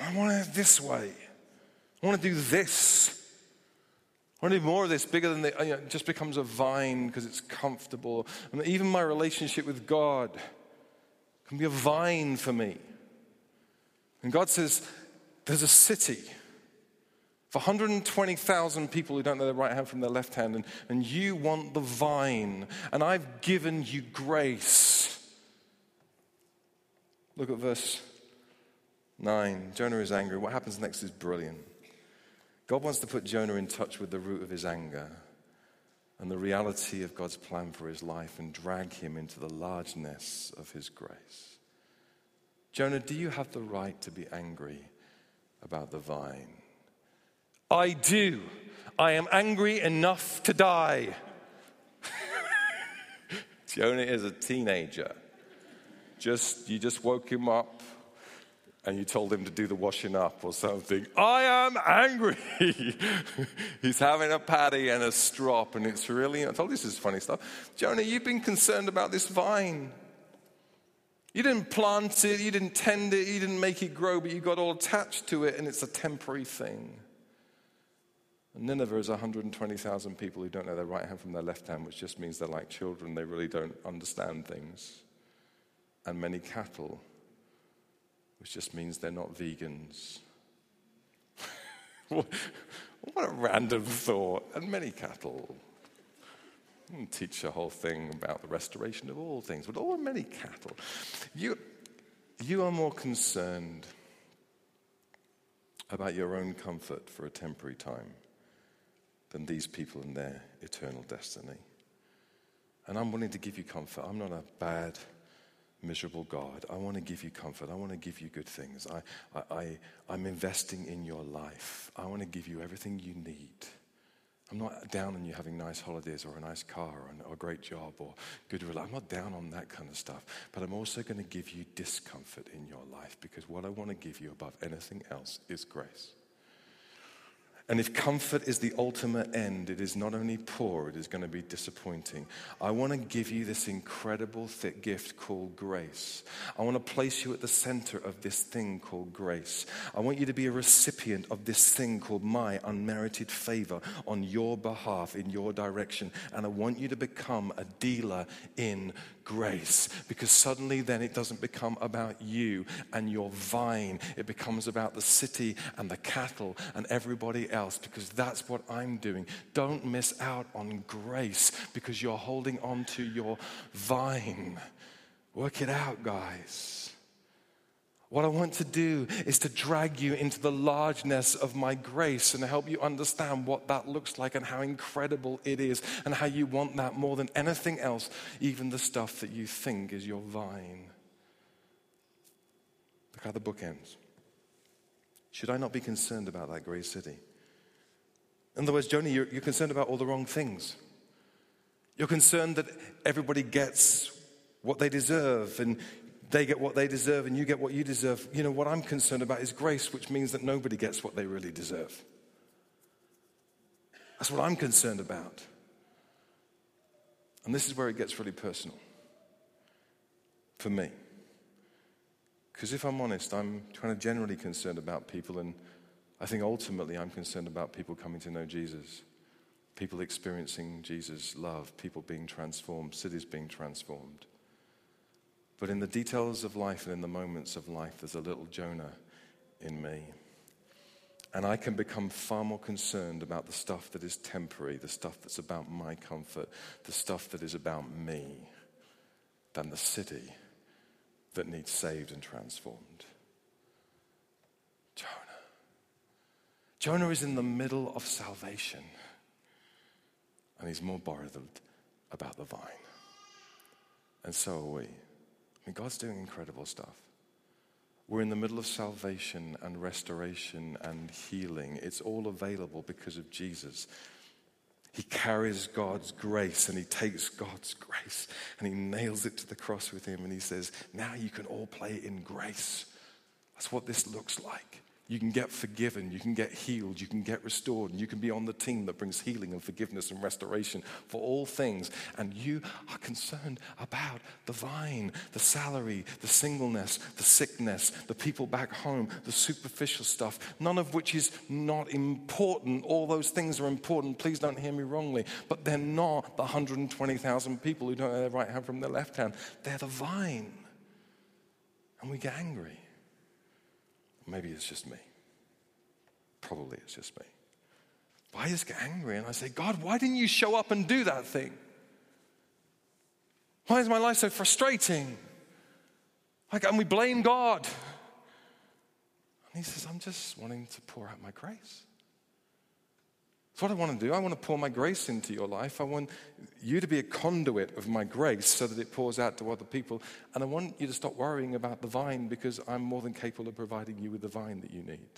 I 0.00 0.14
want 0.16 0.32
it 0.32 0.54
this 0.54 0.80
way. 0.80 1.12
I 2.02 2.06
want 2.06 2.20
to 2.20 2.28
do 2.28 2.34
this. 2.34 3.20
I 4.42 4.46
want 4.46 4.52
to 4.52 4.58
do 4.58 4.66
more 4.66 4.84
of 4.84 4.90
this, 4.90 5.06
bigger 5.06 5.28
than 5.30 5.42
the, 5.42 5.54
you 5.60 5.66
know, 5.66 5.74
it 5.74 5.88
just 5.88 6.06
becomes 6.06 6.36
a 6.36 6.42
vine 6.42 7.06
because 7.06 7.24
it's 7.24 7.40
comfortable. 7.40 8.26
And 8.52 8.62
even 8.66 8.86
my 8.86 9.00
relationship 9.00 9.64
with 9.64 9.86
God 9.86 10.30
can 11.48 11.56
be 11.56 11.64
a 11.64 11.70
vine 11.70 12.36
for 12.36 12.52
me. 12.52 12.76
And 14.22 14.32
God 14.32 14.50
says, 14.50 14.86
there's 15.44 15.62
a 15.62 15.68
city 15.68 16.18
for 17.54 17.60
120,000 17.60 18.90
people 18.90 19.14
who 19.14 19.22
don't 19.22 19.38
know 19.38 19.44
their 19.44 19.54
right 19.54 19.70
hand 19.70 19.86
from 19.86 20.00
their 20.00 20.10
left 20.10 20.34
hand, 20.34 20.56
and, 20.56 20.64
and 20.88 21.06
you 21.06 21.36
want 21.36 21.72
the 21.72 21.78
vine, 21.78 22.66
and 22.90 23.00
I've 23.00 23.42
given 23.42 23.84
you 23.86 24.02
grace. 24.02 25.24
Look 27.36 27.50
at 27.50 27.58
verse 27.58 28.02
9. 29.20 29.70
Jonah 29.76 29.98
is 29.98 30.10
angry. 30.10 30.36
What 30.36 30.52
happens 30.52 30.80
next 30.80 31.04
is 31.04 31.12
brilliant. 31.12 31.60
God 32.66 32.82
wants 32.82 32.98
to 32.98 33.06
put 33.06 33.22
Jonah 33.22 33.54
in 33.54 33.68
touch 33.68 34.00
with 34.00 34.10
the 34.10 34.18
root 34.18 34.42
of 34.42 34.50
his 34.50 34.64
anger. 34.64 35.08
and 36.18 36.28
the 36.28 36.36
reality 36.36 37.04
of 37.04 37.14
God's 37.14 37.36
plan 37.36 37.70
for 37.70 37.86
his 37.86 38.02
life 38.02 38.40
and 38.40 38.52
drag 38.52 38.92
him 38.92 39.16
into 39.16 39.38
the 39.38 39.48
largeness 39.48 40.52
of 40.56 40.72
his 40.72 40.88
grace. 40.88 41.54
Jonah, 42.72 42.98
do 42.98 43.14
you 43.14 43.30
have 43.30 43.52
the 43.52 43.60
right 43.60 44.00
to 44.00 44.10
be 44.10 44.26
angry 44.32 44.88
about 45.62 45.92
the 45.92 46.00
vine? 46.00 46.63
I 47.74 47.90
do. 47.90 48.40
I 48.96 49.12
am 49.12 49.26
angry 49.32 49.80
enough 49.80 50.44
to 50.44 50.54
die. 50.54 51.08
Jonah 53.66 54.02
is 54.02 54.22
a 54.22 54.30
teenager. 54.30 55.12
Just 56.20 56.70
you 56.70 56.78
just 56.78 57.02
woke 57.02 57.28
him 57.28 57.48
up 57.48 57.82
and 58.84 58.96
you 58.96 59.04
told 59.04 59.32
him 59.32 59.44
to 59.44 59.50
do 59.50 59.66
the 59.66 59.74
washing 59.74 60.14
up 60.14 60.44
or 60.44 60.52
something. 60.52 61.04
I 61.16 61.42
am 61.42 61.76
angry. 61.84 62.36
He's 63.82 63.98
having 63.98 64.30
a 64.30 64.38
patty 64.38 64.90
and 64.90 65.02
a 65.02 65.10
strop, 65.10 65.74
and 65.74 65.84
it's 65.84 66.08
really, 66.08 66.46
I 66.46 66.52
told 66.52 66.70
you 66.70 66.76
this 66.76 66.84
is 66.84 66.96
funny 66.96 67.18
stuff. 67.18 67.72
Jonah, 67.74 68.02
you've 68.02 68.24
been 68.24 68.40
concerned 68.40 68.88
about 68.88 69.10
this 69.10 69.26
vine. 69.26 69.90
You 71.32 71.42
didn't 71.42 71.70
plant 71.70 72.24
it, 72.24 72.38
you 72.38 72.52
didn't 72.52 72.76
tend 72.76 73.14
it, 73.14 73.26
you 73.26 73.40
didn't 73.40 73.58
make 73.58 73.82
it 73.82 73.94
grow, 73.94 74.20
but 74.20 74.30
you 74.30 74.38
got 74.40 74.58
all 74.58 74.72
attached 74.72 75.26
to 75.28 75.42
it, 75.42 75.58
and 75.58 75.66
it's 75.66 75.82
a 75.82 75.88
temporary 75.88 76.44
thing. 76.44 77.00
Nineveh 78.56 78.98
is 78.98 79.08
120,000 79.08 80.16
people 80.16 80.42
who 80.42 80.48
don't 80.48 80.66
know 80.66 80.76
their 80.76 80.84
right 80.84 81.06
hand 81.06 81.20
from 81.20 81.32
their 81.32 81.42
left 81.42 81.66
hand, 81.66 81.84
which 81.84 81.96
just 81.96 82.20
means 82.20 82.38
they're 82.38 82.48
like 82.48 82.68
children, 82.68 83.14
they 83.14 83.24
really 83.24 83.48
don't 83.48 83.76
understand 83.84 84.46
things. 84.46 85.02
And 86.06 86.20
many 86.20 86.38
cattle 86.38 87.00
which 88.44 88.52
just 88.52 88.74
means 88.74 88.98
they're 88.98 89.10
not 89.10 89.34
vegans. 89.34 90.18
what 92.08 92.26
a 93.16 93.30
random 93.30 93.82
thought. 93.84 94.44
And 94.54 94.70
many 94.70 94.90
cattle. 94.90 95.56
Teach 97.10 97.42
a 97.42 97.50
whole 97.50 97.70
thing 97.70 98.10
about 98.12 98.42
the 98.42 98.48
restoration 98.48 99.08
of 99.08 99.18
all 99.18 99.40
things, 99.40 99.64
but 99.64 99.78
all 99.78 99.96
many 99.96 100.24
cattle. 100.24 100.76
You, 101.34 101.56
you 102.44 102.62
are 102.64 102.70
more 102.70 102.92
concerned 102.92 103.86
about 105.88 106.14
your 106.14 106.36
own 106.36 106.52
comfort 106.52 107.08
for 107.08 107.24
a 107.24 107.30
temporary 107.30 107.76
time 107.76 108.12
than 109.34 109.44
these 109.46 109.66
people 109.66 110.00
and 110.02 110.16
their 110.16 110.40
eternal 110.62 111.04
destiny. 111.08 111.58
And 112.86 112.96
I'm 112.96 113.10
willing 113.10 113.30
to 113.30 113.38
give 113.38 113.58
you 113.58 113.64
comfort. 113.64 114.04
I'm 114.08 114.16
not 114.16 114.30
a 114.30 114.44
bad 114.60 114.96
miserable 115.82 116.22
God. 116.22 116.64
I 116.70 116.76
want 116.76 116.94
to 116.94 117.00
give 117.00 117.24
you 117.24 117.30
comfort. 117.30 117.68
I 117.68 117.74
want 117.74 117.90
to 117.90 117.96
give 117.96 118.20
you 118.20 118.28
good 118.28 118.46
things. 118.46 118.86
I, 118.86 119.02
I, 119.36 119.54
I, 119.54 119.78
I'm 120.08 120.26
investing 120.26 120.86
in 120.86 121.04
your 121.04 121.24
life. 121.24 121.90
I 121.96 122.06
want 122.06 122.22
to 122.22 122.26
give 122.26 122.46
you 122.46 122.62
everything 122.62 123.00
you 123.00 123.14
need. 123.14 123.66
I'm 124.52 124.58
not 124.58 124.88
down 124.92 125.16
on 125.16 125.24
you 125.24 125.32
having 125.32 125.58
nice 125.58 125.80
holidays 125.80 126.24
or 126.24 126.36
a 126.36 126.40
nice 126.40 126.62
car 126.62 126.94
or, 127.26 127.32
a 127.32 127.36
great 127.36 127.60
job 127.60 127.94
or 127.98 128.14
good 128.48 128.62
relationship. 128.62 128.86
I'm 128.86 128.94
not 128.94 129.08
down 129.08 129.34
on 129.34 129.50
that 129.50 129.68
kind 129.68 129.90
of 129.90 129.96
stuff. 129.96 130.24
But 130.52 130.62
I'm 130.62 130.72
also 130.72 131.02
going 131.02 131.18
to 131.18 131.24
give 131.24 131.50
you 131.50 131.64
discomfort 131.74 132.46
in 132.54 132.68
your 132.68 132.84
life 132.92 133.16
because 133.20 133.48
what 133.48 133.64
I 133.64 133.68
want 133.68 133.90
to 133.90 133.96
give 133.96 134.20
you 134.20 134.30
above 134.30 134.52
anything 134.62 135.02
else 135.10 135.40
is 135.48 135.64
grace. 135.64 136.12
And 137.66 137.80
if 137.80 137.94
comfort 137.94 138.46
is 138.46 138.58
the 138.58 138.74
ultimate 138.76 139.34
end, 139.34 139.70
it 139.70 139.80
is 139.80 139.96
not 139.96 140.12
only 140.12 140.36
poor, 140.36 140.90
it 140.90 140.96
is 140.96 141.08
going 141.08 141.22
to 141.22 141.28
be 141.28 141.40
disappointing. 141.40 142.26
I 142.60 142.70
want 142.70 142.92
to 142.92 142.98
give 142.98 143.30
you 143.30 143.46
this 143.46 143.68
incredible 143.68 144.48
thick 144.48 144.82
gift 144.82 145.16
called 145.16 145.56
grace. 145.56 146.24
I 146.58 146.62
want 146.62 146.74
to 146.74 146.92
place 146.92 147.24
you 147.24 147.32
at 147.32 147.40
the 147.40 147.48
center 147.48 147.96
of 147.96 148.20
this 148.20 148.42
thing 148.42 148.80
called 148.80 149.14
grace. 149.14 149.64
I 149.94 150.00
want 150.00 150.18
you 150.18 150.26
to 150.26 150.34
be 150.34 150.44
a 150.44 150.52
recipient 150.52 151.26
of 151.30 151.46
this 151.46 151.72
thing 151.72 152.00
called 152.00 152.22
my 152.22 152.60
unmerited 152.64 153.30
favor 153.30 153.80
on 154.06 154.24
your 154.24 154.58
behalf, 154.58 155.16
in 155.16 155.30
your 155.30 155.54
direction. 155.54 156.10
And 156.34 156.44
I 156.44 156.50
want 156.50 156.78
you 156.78 156.88
to 156.88 156.96
become 156.96 157.50
a 157.56 157.64
dealer 157.64 158.26
in 158.58 158.92
grace 159.24 159.88
because 160.06 160.30
suddenly 160.30 160.82
then 160.82 161.00
it 161.00 161.14
doesn't 161.14 161.40
become 161.40 161.78
about 161.80 162.20
you 162.20 162.66
and 162.92 163.10
your 163.10 163.30
vine. 163.30 163.98
It 164.16 164.26
becomes 164.26 164.68
about 164.68 164.94
the 164.94 165.00
city 165.00 165.56
and 165.78 165.90
the 165.90 165.96
cattle 165.96 166.56
and 166.74 166.86
everybody 166.90 167.50
else 167.54 167.78
because 167.78 168.10
that's 168.10 168.48
what 168.48 168.60
I'm 168.68 168.98
doing. 168.98 169.26
Don't 169.54 169.84
miss 169.84 170.20
out 170.20 170.46
on 170.54 170.84
grace 170.86 171.52
because 171.72 172.02
you're 172.02 172.18
holding 172.18 172.58
on 172.60 172.84
to 172.96 173.02
your 173.02 173.38
vine. 173.72 174.60
Work 175.34 175.62
it 175.62 175.70
out, 175.70 176.02
guys. 176.02 176.92
What 178.14 178.24
I 178.24 178.28
want 178.28 178.52
to 178.54 178.64
do 178.64 179.08
is 179.26 179.40
to 179.40 179.48
drag 179.48 179.98
you 179.98 180.14
into 180.14 180.40
the 180.40 180.52
largeness 180.52 181.34
of 181.34 181.56
my 181.56 181.74
grace 181.74 182.34
and 182.34 182.44
help 182.44 182.70
you 182.70 182.80
understand 182.80 183.44
what 183.44 183.66
that 183.66 183.88
looks 183.88 184.20
like 184.20 184.36
and 184.36 184.46
how 184.46 184.60
incredible 184.60 185.40
it 185.44 185.58
is 185.58 185.82
and 186.04 186.14
how 186.14 186.26
you 186.26 186.46
want 186.46 186.76
that 186.76 186.96
more 186.96 187.16
than 187.16 187.28
anything 187.34 187.80
else, 187.80 188.10
even 188.40 188.70
the 188.70 188.78
stuff 188.78 189.18
that 189.18 189.30
you 189.30 189.48
think 189.48 189.92
is 189.92 190.06
your 190.06 190.20
vine. 190.20 190.84
Look 193.14 193.24
how 193.24 193.32
the 193.32 193.40
book 193.40 193.64
ends. 193.64 193.96
Should 195.32 195.50
I 195.50 195.56
not 195.56 195.72
be 195.72 195.80
concerned 195.80 196.28
about 196.28 196.52
that 196.52 196.64
great 196.64 196.86
city? 196.86 197.16
In 198.56 198.64
other 198.64 198.72
words, 198.72 198.86
Jonah, 198.86 199.08
you're, 199.08 199.28
you're 199.28 199.40
concerned 199.40 199.72
about 199.72 199.88
all 199.88 199.96
the 199.96 200.06
wrong 200.06 200.26
things. 200.26 200.76
You're 201.96 202.08
concerned 202.08 202.56
that 202.56 202.66
everybody 203.04 203.42
gets 203.42 204.10
what 204.62 204.78
they 204.78 204.88
deserve, 204.88 205.60
and 205.60 205.78
they 206.30 206.46
get 206.46 206.58
what 206.60 206.74
they 206.74 206.88
deserve 206.88 207.26
and 207.26 207.36
you 207.36 207.44
get 207.44 207.60
what 207.60 207.72
you 207.72 207.84
deserve. 207.84 208.26
You 208.32 208.42
know, 208.42 208.50
what 208.50 208.66
I'm 208.66 208.82
concerned 208.82 209.22
about 209.22 209.40
is 209.40 209.52
grace, 209.52 209.92
which 209.92 210.10
means 210.10 210.32
that 210.32 210.42
nobody 210.42 210.76
gets 210.76 211.04
what 211.04 211.14
they 211.14 211.26
really 211.26 211.52
deserve. 211.52 212.04
That's 214.18 214.30
what 214.30 214.42
I'm 214.42 214.56
concerned 214.56 215.00
about. 215.00 215.44
And 217.44 217.54
this 217.54 217.66
is 217.66 217.76
where 217.76 217.88
it 217.88 217.96
gets 217.96 218.18
really 218.18 218.32
personal 218.32 218.76
for 220.58 220.70
me. 220.70 220.88
Because 222.52 222.72
if 222.72 222.84
I'm 222.84 223.00
honest, 223.00 223.32
I'm 223.34 223.62
kind 223.74 223.92
of 223.92 223.98
generally 223.98 224.36
concerned 224.36 224.78
about 224.78 225.08
people, 225.08 225.38
and 225.38 225.54
I 226.20 226.26
think 226.26 226.42
ultimately 226.42 226.96
I'm 226.96 227.10
concerned 227.10 227.46
about 227.46 227.72
people 227.72 227.94
coming 227.94 228.20
to 228.20 228.30
know 228.30 228.44
Jesus, 228.44 229.02
people 229.74 230.00
experiencing 230.00 230.82
Jesus' 230.82 231.36
love, 231.36 231.76
people 231.76 232.02
being 232.02 232.26
transformed, 232.26 232.94
cities 232.94 233.24
being 233.24 233.48
transformed. 233.48 234.26
But 235.58 235.70
in 235.70 235.80
the 235.80 235.86
details 235.86 236.44
of 236.44 236.56
life 236.56 236.84
and 236.86 236.92
in 236.92 237.00
the 237.00 237.08
moments 237.08 237.56
of 237.56 237.68
life, 237.68 237.98
there's 237.98 238.14
a 238.14 238.20
little 238.20 238.46
Jonah 238.46 238.92
in 239.60 239.80
me. 239.80 240.04
And 241.32 241.44
I 241.44 241.56
can 241.56 241.74
become 241.74 242.10
far 242.10 242.44
more 242.44 242.60
concerned 242.60 243.22
about 243.22 243.46
the 243.46 243.52
stuff 243.52 243.90
that 243.90 244.04
is 244.04 244.16
temporary, 244.18 244.76
the 244.76 244.88
stuff 244.88 245.20
that's 245.20 245.38
about 245.38 245.68
my 245.70 245.96
comfort, 245.96 246.48
the 246.84 246.92
stuff 246.92 247.28
that 247.30 247.42
is 247.42 247.54
about 247.54 247.90
me, 247.90 248.36
than 249.54 249.70
the 249.70 249.76
city 249.76 250.32
that 251.34 251.48
needs 251.48 251.70
saved 251.70 252.12
and 252.12 252.22
transformed. 252.22 253.04
Jonah 256.84 257.08
is 257.08 257.22
in 257.22 257.34
the 257.34 257.42
middle 257.42 257.94
of 257.96 258.04
salvation, 258.04 258.84
and 260.58 260.68
he's 260.68 260.82
more 260.82 260.98
bothered 260.98 261.30
about 262.12 262.36
the 262.36 262.44
vine. 262.44 262.60
And 264.22 264.34
so 264.34 264.58
are 264.58 264.64
we. 264.64 264.82
I 264.82 264.86
mean, 265.64 265.72
God's 265.72 265.96
doing 265.96 266.18
incredible 266.18 266.66
stuff. 266.66 266.94
We're 268.06 268.20
in 268.20 268.28
the 268.28 268.36
middle 268.36 268.58
of 268.58 268.66
salvation 268.66 269.56
and 269.62 269.80
restoration 269.80 270.76
and 270.82 271.10
healing. 271.10 271.78
It's 271.82 272.02
all 272.02 272.26
available 272.26 272.84
because 272.86 273.16
of 273.16 273.30
Jesus. 273.30 273.86
He 274.92 275.04
carries 275.04 275.68
God's 275.68 276.12
grace 276.12 276.68
and 276.68 276.76
he 276.76 276.84
takes 276.84 277.30
God's 277.30 277.72
grace 277.72 278.28
and 278.58 278.68
he 278.68 278.74
nails 278.74 279.24
it 279.24 279.38
to 279.38 279.48
the 279.48 279.56
cross 279.56 279.90
with 279.90 280.04
him 280.04 280.22
and 280.22 280.30
he 280.30 280.38
says, 280.38 280.70
Now 280.92 281.14
you 281.14 281.30
can 281.30 281.46
all 281.46 281.66
play 281.66 281.98
in 282.04 282.20
grace. 282.20 282.84
That's 283.54 283.72
what 283.72 283.86
this 283.86 284.06
looks 284.06 284.38
like. 284.38 284.83
You 285.06 285.18
can 285.18 285.32
get 285.32 285.50
forgiven, 285.50 286.10
you 286.10 286.18
can 286.18 286.32
get 286.32 286.50
healed, 286.50 286.98
you 286.98 287.06
can 287.06 287.22
get 287.22 287.44
restored, 287.44 287.90
and 287.90 288.00
you 288.00 288.06
can 288.06 288.20
be 288.20 288.30
on 288.30 288.46
the 288.46 288.54
team 288.54 288.86
that 288.86 288.96
brings 288.96 289.20
healing 289.20 289.52
and 289.52 289.62
forgiveness 289.62 290.10
and 290.10 290.22
restoration 290.22 290.82
for 291.08 291.20
all 291.20 291.44
things. 291.44 291.90
And 292.16 292.32
you 292.32 292.62
are 292.90 292.96
concerned 292.96 293.60
about 293.78 294.22
the 294.46 294.54
vine, 294.54 295.12
the 295.32 295.38
salary, 295.38 296.06
the 296.22 296.26
singleness, 296.26 296.96
the 297.16 297.22
sickness, 297.22 297.90
the 298.06 298.14
people 298.14 298.46
back 298.46 298.72
home, 298.72 299.10
the 299.24 299.32
superficial 299.32 300.06
stuff, 300.06 300.38
none 300.58 300.78
of 300.78 300.94
which 300.94 301.14
is 301.14 301.32
not 301.50 301.90
important. 301.90 302.82
All 302.84 303.06
those 303.06 303.28
things 303.28 303.60
are 303.60 303.66
important. 303.66 304.18
Please 304.18 304.38
don't 304.38 304.58
hear 304.58 304.72
me 304.72 304.84
wrongly. 304.84 305.26
But 305.50 305.66
they're 305.66 305.76
not 305.76 306.38
the 306.38 306.44
120,000 306.44 307.62
people 307.62 307.88
who 307.88 307.94
don't 307.94 308.10
know 308.10 308.20
their 308.20 308.30
right 308.30 308.48
hand 308.48 308.64
from 308.64 308.80
their 308.80 308.90
left 308.90 309.16
hand. 309.16 309.34
They're 309.64 309.76
the 309.76 309.86
vine. 309.86 310.54
And 312.00 312.10
we 312.10 312.16
get 312.16 312.38
angry. 312.38 312.78
Maybe 314.26 314.50
it's 314.50 314.66
just 314.66 314.86
me. 314.86 314.96
Probably 316.40 316.78
it's 316.82 316.94
just 316.94 317.18
me. 317.18 317.26
But 318.32 318.40
I 318.40 318.48
just 318.48 318.66
get 318.66 318.80
angry 318.82 319.16
and 319.16 319.26
I 319.26 319.32
say, 319.32 319.48
God, 319.48 319.82
why 319.82 319.98
didn't 319.98 320.16
you 320.16 320.26
show 320.26 320.56
up 320.56 320.70
and 320.70 320.86
do 320.86 321.04
that 321.04 321.26
thing? 321.26 321.52
Why 323.66 323.80
is 323.80 323.88
my 323.88 323.98
life 323.98 324.18
so 324.18 324.28
frustrating? 324.30 325.16
Like, 326.52 326.64
and 326.64 326.76
we 326.76 326.84
blame 326.84 327.22
God. 327.22 327.66
And 329.52 329.64
he 329.64 329.70
says, 329.70 329.86
I'm 329.88 329.98
just 329.98 330.36
wanting 330.36 330.66
to 330.66 330.80
pour 330.82 331.08
out 331.08 331.22
my 331.22 331.30
grace. 331.30 331.84
What 333.60 333.70
I 333.70 333.74
want 333.74 333.98
to 333.98 334.06
do. 334.06 334.12
I 334.12 334.18
want 334.18 334.32
to 334.32 334.46
pour 334.46 334.58
my 334.58 334.68
grace 334.68 335.08
into 335.08 335.32
your 335.32 335.46
life. 335.46 335.80
I 335.80 335.84
want 335.84 336.10
you 336.60 336.80
to 336.80 336.88
be 336.88 336.98
a 336.98 337.04
conduit 337.04 337.78
of 337.78 337.86
my 337.86 338.02
grace 338.02 338.46
so 338.46 338.66
that 338.66 338.78
it 338.78 338.92
pours 338.92 339.18
out 339.18 339.38
to 339.38 339.50
other 339.52 339.64
people. 339.64 340.02
And 340.34 340.42
I 340.42 340.46
want 340.46 340.74
you 340.80 340.88
to 340.88 340.92
stop 340.92 341.14
worrying 341.14 341.54
about 341.54 341.80
the 341.80 341.86
vine 341.86 342.26
because 342.26 342.60
I'm 342.66 342.82
more 342.82 343.00
than 343.00 343.14
capable 343.14 343.48
of 343.48 343.56
providing 343.56 343.98
you 343.98 344.10
with 344.10 344.22
the 344.22 344.28
vine 344.28 344.60
that 344.60 344.72
you 344.72 344.82
need. 344.82 345.08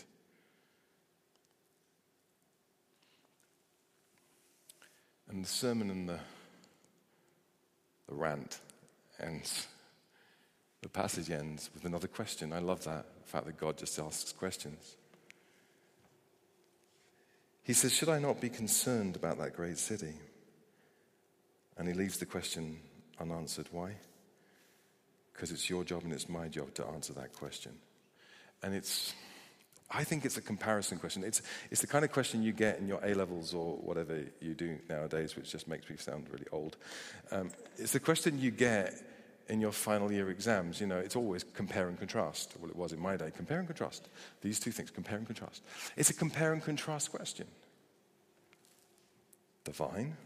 And 5.31 5.43
the 5.43 5.49
sermon 5.49 5.91
and 5.91 6.09
the, 6.09 6.19
the 8.09 8.15
rant 8.15 8.61
ends. 9.19 9.67
The 10.83 10.89
passage 10.91 11.31
ends 11.31 11.71
with 11.75 11.87
another 11.87 12.07
question. 12.07 12.53
I 12.53 12.59
love 12.59 12.85
that, 12.85 13.07
the 13.23 13.29
fact 13.29 13.47
that 13.47 13.57
God 13.57 13.79
just 13.79 13.99
asks 13.99 14.33
questions. 14.33 14.97
He 17.67 17.73
says, 17.73 17.93
Should 17.93 18.09
I 18.09 18.21
not 18.21 18.41
be 18.41 18.49
concerned 18.49 19.17
about 19.17 19.39
that 19.39 19.57
great 19.57 19.77
city? 19.77 20.15
And 21.77 21.89
he 21.89 21.95
leaves 21.95 22.17
the 22.19 22.27
question 22.27 22.79
unanswered. 23.21 23.67
Why? 23.73 23.97
Because 25.33 25.51
it's 25.51 25.69
your 25.69 25.83
job 25.83 26.05
and 26.05 26.13
it's 26.13 26.29
my 26.29 26.47
job 26.47 26.73
to 26.75 26.87
answer 26.87 27.13
that 27.15 27.33
question. 27.33 27.73
And 28.63 28.73
it's, 28.73 29.15
I 29.91 30.05
think 30.05 30.25
it's 30.25 30.37
a 30.37 30.43
comparison 30.43 31.01
question. 31.01 31.25
It's, 31.25 31.43
it's 31.73 31.81
the 31.81 31.89
kind 31.89 32.05
of 32.05 32.13
question 32.13 32.41
you 32.41 32.53
get 32.53 32.79
in 32.79 32.87
your 32.87 33.05
A 33.05 33.15
levels 33.15 33.53
or 33.53 33.79
whatever 33.79 34.23
you 34.41 34.55
do 34.55 34.79
nowadays, 34.89 35.35
which 35.35 35.51
just 35.51 35.67
makes 35.67 35.91
me 35.91 35.97
sound 35.97 36.29
really 36.31 36.47
old. 36.53 36.77
Um, 37.33 37.51
it's 37.79 37.93
the 37.93 38.01
question 38.01 38.39
you 38.39 38.53
get 38.53 38.95
in 39.49 39.61
your 39.61 39.73
final 39.73 40.11
year 40.11 40.31
exams. 40.31 40.81
You 40.81 40.87
know, 40.87 40.99
it's 40.99 41.17
always 41.17 41.45
compare 41.45 41.89
and 41.89 41.99
contrast. 41.99 42.55
Well, 42.61 42.71
it 42.71 42.77
was 42.77 42.93
in 42.93 43.01
my 43.01 43.17
day. 43.17 43.31
Compare 43.35 43.59
and 43.59 43.69
contrast. 43.69 44.09
These 44.43 44.61
two 44.61 44.73
things, 44.73 44.91
compare 44.91 45.19
and 45.19 45.27
contrast. 45.27 45.63
It's 45.97 46.11
a 46.11 46.15
compare 46.15 46.53
and 46.53 46.63
contrast 46.63 47.11
question. 47.11 47.47
The 49.65 49.73
vine 49.73 50.17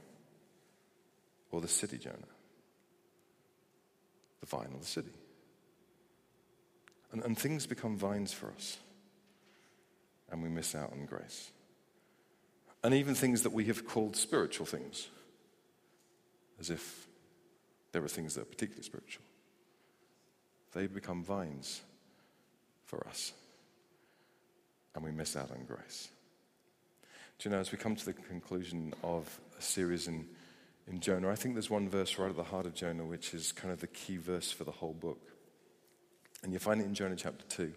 or 1.51 1.61
the 1.61 1.69
city, 1.69 1.99
Jonah? 1.99 2.17
The 4.41 4.47
vine 4.47 4.71
or 4.73 4.79
the 4.79 4.87
city? 4.87 5.13
And, 7.13 7.23
and 7.23 7.39
things 7.39 7.67
become 7.67 7.97
vines 7.97 8.33
for 8.33 8.53
us, 8.53 8.79
and 10.31 10.43
we 10.43 10.49
miss 10.49 10.75
out 10.75 10.93
on 10.93 11.07
grace. 11.07 11.51
And 12.85 12.95
even 12.95 13.15
things 13.15 13.43
that 13.43 13.53
we 13.53 13.65
have 13.65 13.87
called 13.87 14.17
spiritual 14.17 14.65
things, 14.65 15.09
as 16.61 16.71
if 16.71 17.09
there 17.93 18.05
are 18.05 18.09
things 18.09 18.35
that 18.35 18.43
are 18.43 18.47
particularly 18.47 18.85
spiritual. 18.85 19.25
They 20.73 20.87
become 20.87 21.25
vines 21.25 21.83
for 22.85 23.07
us, 23.09 23.33
and 24.95 25.05
we 25.05 25.11
miss 25.11 25.37
out 25.37 25.51
on 25.51 25.65
grace. 25.67 26.09
Do 27.39 27.49
you 27.49 27.55
know, 27.55 27.61
as 27.61 27.73
we 27.73 27.79
come 27.79 27.97
to 27.97 28.05
the 28.05 28.13
conclusion 28.13 28.93
of 29.03 29.41
a 29.59 29.63
series 29.63 30.09
in, 30.09 30.27
in 30.87 31.01
Jonah, 31.01 31.31
I 31.31 31.35
think 31.35 31.55
there's 31.55 31.71
one 31.71 31.89
verse 31.89 32.19
right 32.19 32.29
at 32.29 32.37
the 32.37 32.45
heart 32.45 32.67
of 32.67 32.75
Jonah, 32.75 33.05
which 33.05 33.33
is 33.33 33.51
kind 33.51 33.73
of 33.73 33.81
the 33.81 33.87
key 33.87 34.19
verse 34.19 34.53
for 34.53 34.65
the 34.65 34.71
whole 34.71 34.93
book. 34.93 35.21
And 36.43 36.53
you 36.53 36.59
find 36.59 36.81
it 36.81 36.85
in 36.85 36.95
Jonah 36.95 37.17
chapter 37.17 37.45
2. 37.49 37.73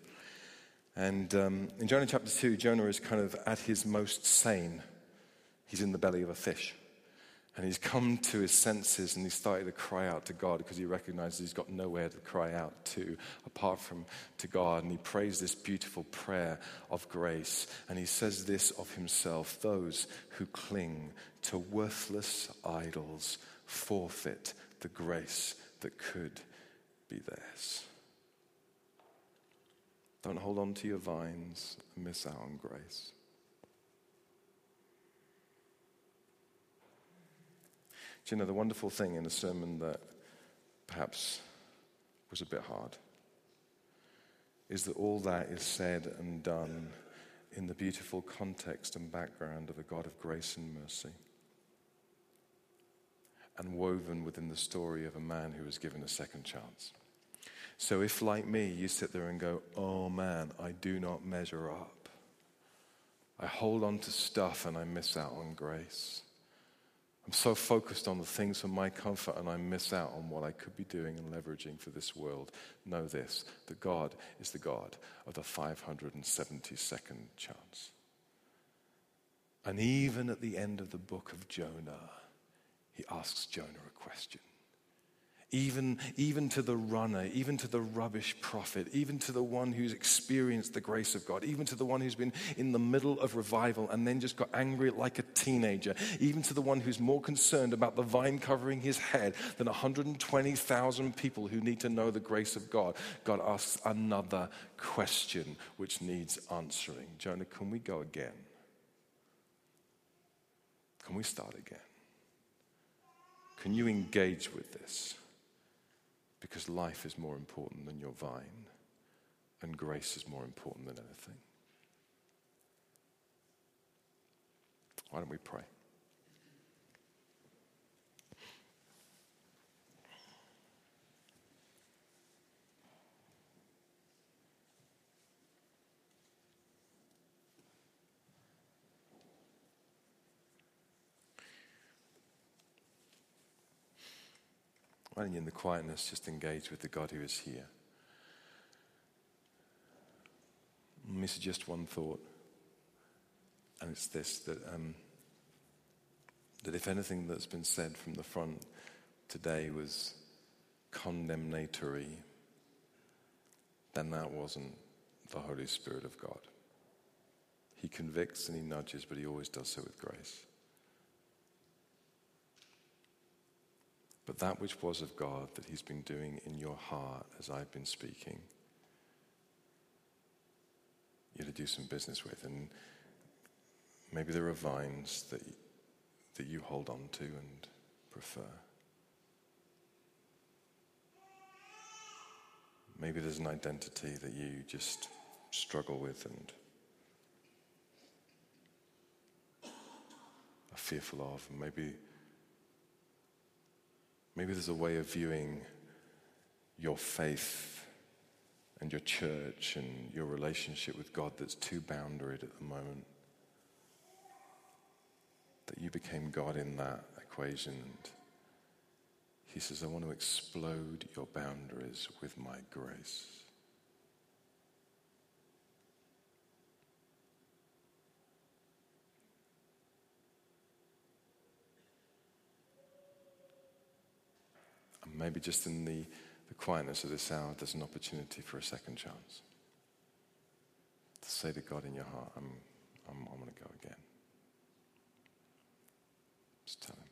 And 0.95 1.33
um, 1.33 1.69
in 1.79 1.87
Jonah 1.87 2.05
chapter 2.05 2.29
2, 2.29 2.57
Jonah 2.57 2.85
is 2.85 2.99
kind 2.99 3.21
of 3.21 3.35
at 3.45 3.59
his 3.59 3.85
most 3.85 4.25
sane. 4.25 4.83
He's 5.65 5.81
in 5.81 5.91
the 5.91 5.97
belly 5.97 6.21
of 6.21 6.29
a 6.29 6.35
fish. 6.35 6.75
And 7.55 7.65
he's 7.65 7.77
come 7.77 8.17
to 8.17 8.39
his 8.39 8.51
senses 8.51 9.15
and 9.15 9.23
he's 9.25 9.35
started 9.35 9.65
to 9.65 9.71
cry 9.71 10.07
out 10.07 10.25
to 10.25 10.33
God 10.33 10.57
because 10.57 10.77
he 10.77 10.85
recognizes 10.85 11.39
he's 11.39 11.53
got 11.53 11.69
nowhere 11.69 12.09
to 12.09 12.17
cry 12.17 12.53
out 12.53 12.83
to 12.85 13.15
apart 13.45 13.79
from 13.79 14.05
to 14.39 14.47
God. 14.47 14.81
And 14.81 14.91
he 14.91 14.97
prays 14.97 15.39
this 15.39 15.53
beautiful 15.53 16.03
prayer 16.05 16.59
of 16.89 17.07
grace. 17.09 17.67
And 17.87 17.99
he 17.99 18.05
says 18.05 18.45
this 18.45 18.71
of 18.71 18.91
himself 18.95 19.61
those 19.61 20.07
who 20.29 20.47
cling 20.47 21.11
to 21.43 21.59
worthless 21.59 22.49
idols 22.65 23.37
forfeit 23.65 24.53
the 24.79 24.87
grace 24.87 25.53
that 25.81 25.97
could 25.99 26.41
be 27.07 27.19
theirs. 27.27 27.83
Don't 30.23 30.39
hold 30.39 30.57
on 30.57 30.73
to 30.75 30.87
your 30.87 30.97
vines 30.97 31.77
and 31.95 32.05
miss 32.05 32.25
out 32.25 32.39
on 32.41 32.57
grace. 32.57 33.11
Do 38.25 38.35
you 38.35 38.39
know 38.39 38.45
the 38.45 38.53
wonderful 38.53 38.89
thing 38.89 39.15
in 39.15 39.25
a 39.25 39.29
sermon 39.29 39.79
that 39.79 39.99
perhaps 40.87 41.41
was 42.29 42.41
a 42.41 42.45
bit 42.45 42.61
hard 42.61 42.97
is 44.69 44.83
that 44.85 44.95
all 44.95 45.19
that 45.19 45.49
is 45.49 45.61
said 45.61 46.11
and 46.19 46.41
done 46.41 46.89
in 47.51 47.67
the 47.67 47.73
beautiful 47.73 48.21
context 48.21 48.95
and 48.95 49.11
background 49.11 49.69
of 49.69 49.77
a 49.77 49.83
God 49.83 50.05
of 50.05 50.19
grace 50.19 50.57
and 50.57 50.73
mercy 50.73 51.09
and 53.57 53.75
woven 53.75 54.23
within 54.23 54.49
the 54.49 54.55
story 54.55 55.05
of 55.05 55.15
a 55.15 55.19
man 55.19 55.53
who 55.53 55.63
was 55.63 55.77
given 55.77 56.01
a 56.01 56.07
second 56.07 56.43
chance. 56.43 56.93
So, 57.77 58.01
if 58.01 58.21
like 58.21 58.47
me, 58.47 58.67
you 58.67 58.87
sit 58.87 59.11
there 59.13 59.27
and 59.27 59.39
go, 59.39 59.61
Oh 59.75 60.09
man, 60.09 60.51
I 60.59 60.71
do 60.71 60.99
not 60.99 61.25
measure 61.25 61.69
up, 61.69 62.09
I 63.39 63.45
hold 63.45 63.83
on 63.83 63.99
to 63.99 64.11
stuff 64.11 64.65
and 64.65 64.77
I 64.77 64.85
miss 64.85 65.17
out 65.17 65.33
on 65.33 65.53
grace. 65.53 66.21
I'm 67.25 67.33
so 67.33 67.55
focused 67.55 68.07
on 68.07 68.17
the 68.17 68.25
things 68.25 68.59
for 68.59 68.67
my 68.67 68.89
comfort 68.89 69.37
and 69.37 69.47
I 69.47 69.55
miss 69.55 69.93
out 69.93 70.13
on 70.15 70.29
what 70.29 70.43
I 70.43 70.51
could 70.51 70.75
be 70.75 70.83
doing 70.83 71.17
and 71.17 71.33
leveraging 71.33 71.79
for 71.79 71.89
this 71.89 72.15
world. 72.15 72.51
Know 72.85 73.07
this 73.07 73.45
that 73.67 73.79
God 73.79 74.13
is 74.41 74.51
the 74.51 74.57
God 74.57 74.97
of 75.25 75.33
the 75.33 75.41
572nd 75.41 77.17
chance. 77.37 77.91
And 79.65 79.79
even 79.79 80.29
at 80.29 80.41
the 80.41 80.57
end 80.57 80.81
of 80.81 80.89
the 80.89 80.97
book 80.97 81.31
of 81.31 81.47
Jonah, 81.47 82.09
he 82.91 83.05
asks 83.09 83.45
Jonah 83.45 83.67
a 83.87 83.99
question 83.99 84.41
even, 85.53 85.99
even 86.17 86.49
to 86.49 86.61
the 86.61 86.75
runner, 86.75 87.29
even 87.33 87.55
to 87.57 87.67
the 87.67 87.79
rubbish 87.79 88.35
prophet, 88.41 88.87
even 88.91 89.19
to 89.19 89.31
the 89.31 89.43
one 89.43 89.71
who's 89.71 89.93
experienced 89.93 90.73
the 90.73 90.81
grace 90.81 91.15
of 91.15 91.25
God, 91.25 91.43
even 91.43 91.63
to 91.65 91.75
the 91.75 91.85
one 91.85 92.01
who's 92.01 92.15
been 92.15 92.33
in 92.57 92.71
the 92.71 92.79
middle 92.79 93.19
of 93.21 93.35
revival 93.35 93.89
and 93.91 94.05
then 94.05 94.19
just 94.19 94.35
got 94.35 94.49
angry 94.53 94.89
like 94.89 95.19
a 95.19 95.21
teenager, 95.21 95.93
even 96.19 96.41
to 96.41 96.53
the 96.53 96.61
one 96.61 96.81
who's 96.81 96.99
more 96.99 97.21
concerned 97.21 97.71
about 97.71 97.95
the 97.95 98.01
vine 98.01 98.39
covering 98.39 98.81
his 98.81 98.97
head 98.97 99.35
than 99.57 99.67
120,000 99.67 101.15
people 101.15 101.47
who 101.47 101.61
need 101.61 101.79
to 101.79 101.89
know 101.89 102.09
the 102.09 102.19
grace 102.19 102.55
of 102.55 102.69
God. 102.71 102.95
God 103.23 103.39
asks 103.45 103.79
another 103.85 104.49
question 104.77 105.55
which 105.77 106.01
needs 106.01 106.39
answering. 106.51 107.07
Jonah, 107.19 107.45
can 107.45 107.69
we 107.69 107.77
go 107.77 108.01
again? 108.01 108.33
Can 111.05 111.15
we 111.15 111.23
start 111.23 111.53
again? 111.53 111.77
Can 113.61 113.73
you 113.73 113.87
engage 113.87 114.53
with 114.53 114.73
this? 114.73 115.15
Because 116.43 116.67
life 116.67 117.05
is 117.05 117.17
more 117.17 117.37
important 117.37 117.85
than 117.85 118.01
your 118.01 118.11
vine, 118.11 118.67
and 119.61 119.77
grace 119.77 120.17
is 120.17 120.27
more 120.27 120.43
important 120.43 120.85
than 120.85 120.97
anything. 120.97 121.35
Why 125.09 125.19
don't 125.19 125.29
we 125.29 125.37
pray? 125.37 125.61
Why 145.13 145.23
don't 145.23 145.33
you, 145.33 145.39
in 145.39 145.45
the 145.45 145.51
quietness, 145.51 146.09
just 146.09 146.27
engage 146.27 146.71
with 146.71 146.81
the 146.81 146.87
God 146.87 147.11
who 147.11 147.21
is 147.21 147.37
here? 147.37 147.65
Let 151.07 151.17
me 151.17 151.27
suggest 151.27 151.67
one 151.67 151.85
thought, 151.85 152.19
and 153.81 153.91
it's 153.91 154.07
this 154.07 154.39
that, 154.39 154.57
um, 154.73 154.95
that 156.63 156.73
if 156.73 156.87
anything 156.87 157.27
that's 157.27 157.45
been 157.45 157.65
said 157.65 157.95
from 157.97 158.13
the 158.13 158.23
front 158.23 158.65
today 159.27 159.69
was 159.69 160.13
condemnatory, 160.91 162.17
then 163.93 164.09
that 164.11 164.31
wasn't 164.31 164.73
the 165.31 165.39
Holy 165.39 165.67
Spirit 165.67 166.05
of 166.05 166.17
God. 166.19 166.39
He 167.75 167.87
convicts 167.87 168.47
and 168.47 168.57
he 168.57 168.63
nudges, 168.63 169.05
but 169.05 169.17
he 169.17 169.25
always 169.25 169.49
does 169.49 169.67
so 169.67 169.81
with 169.83 169.99
grace. 169.99 170.39
But 174.25 174.39
that 174.39 174.59
which 174.59 174.81
was 174.81 175.01
of 175.01 175.15
God 175.15 175.47
that 175.55 175.65
He's 175.65 175.81
been 175.81 176.01
doing 176.01 176.39
in 176.45 176.59
your 176.59 176.75
heart 176.75 177.25
as 177.39 177.49
I've 177.49 177.71
been 177.71 177.85
speaking, 177.85 178.39
you're 181.37 181.45
to 181.45 181.51
do 181.51 181.67
some 181.67 181.85
business 181.85 182.23
with. 182.23 182.43
And 182.43 182.69
maybe 184.11 184.31
there 184.31 184.47
are 184.47 184.53
vines 184.53 185.23
that, 185.31 185.41
that 186.35 186.47
you 186.47 186.61
hold 186.61 186.89
on 186.89 187.09
to 187.13 187.23
and 187.23 187.67
prefer. 188.11 188.41
Maybe 192.99 193.19
there's 193.19 193.39
an 193.39 193.47
identity 193.47 194.11
that 194.21 194.31
you 194.33 194.63
just 194.67 195.09
struggle 195.51 195.97
with 195.97 196.25
and 196.25 196.51
are 199.65 200.77
fearful 200.77 201.21
of. 201.21 201.45
And 201.49 201.59
maybe, 201.59 201.93
maybe 204.35 204.53
there's 204.53 204.69
a 204.69 204.73
way 204.73 204.97
of 204.97 205.11
viewing 205.11 205.61
your 206.77 206.97
faith 206.97 207.85
and 208.81 208.91
your 208.91 209.01
church 209.01 209.75
and 209.77 210.11
your 210.13 210.25
relationship 210.25 210.97
with 210.97 211.13
God 211.13 211.33
that's 211.37 211.55
too 211.55 211.81
boundaried 211.81 212.43
at 212.43 212.57
the 212.57 212.63
moment. 212.65 213.05
That 215.67 215.79
you 215.79 215.89
became 215.89 216.29
God 216.31 216.57
in 216.57 216.75
that 216.77 217.05
equation. 217.17 217.73
And 217.73 218.09
he 219.45 219.59
says, 219.59 219.83
I 219.83 219.87
want 219.87 220.03
to 220.05 220.11
explode 220.11 221.07
your 221.15 221.27
boundaries 221.27 222.07
with 222.21 222.37
my 222.37 222.57
grace. 222.71 223.27
And 235.02 235.02
maybe 235.13 235.39
just 235.39 235.65
in 235.65 235.85
the, 235.85 236.05
the 236.47 236.53
quietness 236.55 237.03
of 237.03 237.09
this 237.09 237.31
hour, 237.31 237.53
there's 237.57 237.73
an 237.73 237.83
opportunity 237.83 238.41
for 238.41 238.57
a 238.57 238.63
second 238.63 238.95
chance. 238.95 239.41
To 241.21 241.29
say 241.29 241.51
to 241.51 241.61
God 241.61 241.85
in 241.85 241.93
your 241.95 242.05
heart, 242.05 242.31
I'm, 242.35 242.51
I'm, 243.09 243.27
I'm 243.31 243.39
going 243.39 243.53
to 243.53 243.59
go 243.61 243.69
again. 243.81 243.97
Just 246.65 246.81
tell 246.85 246.95
him. 246.95 247.02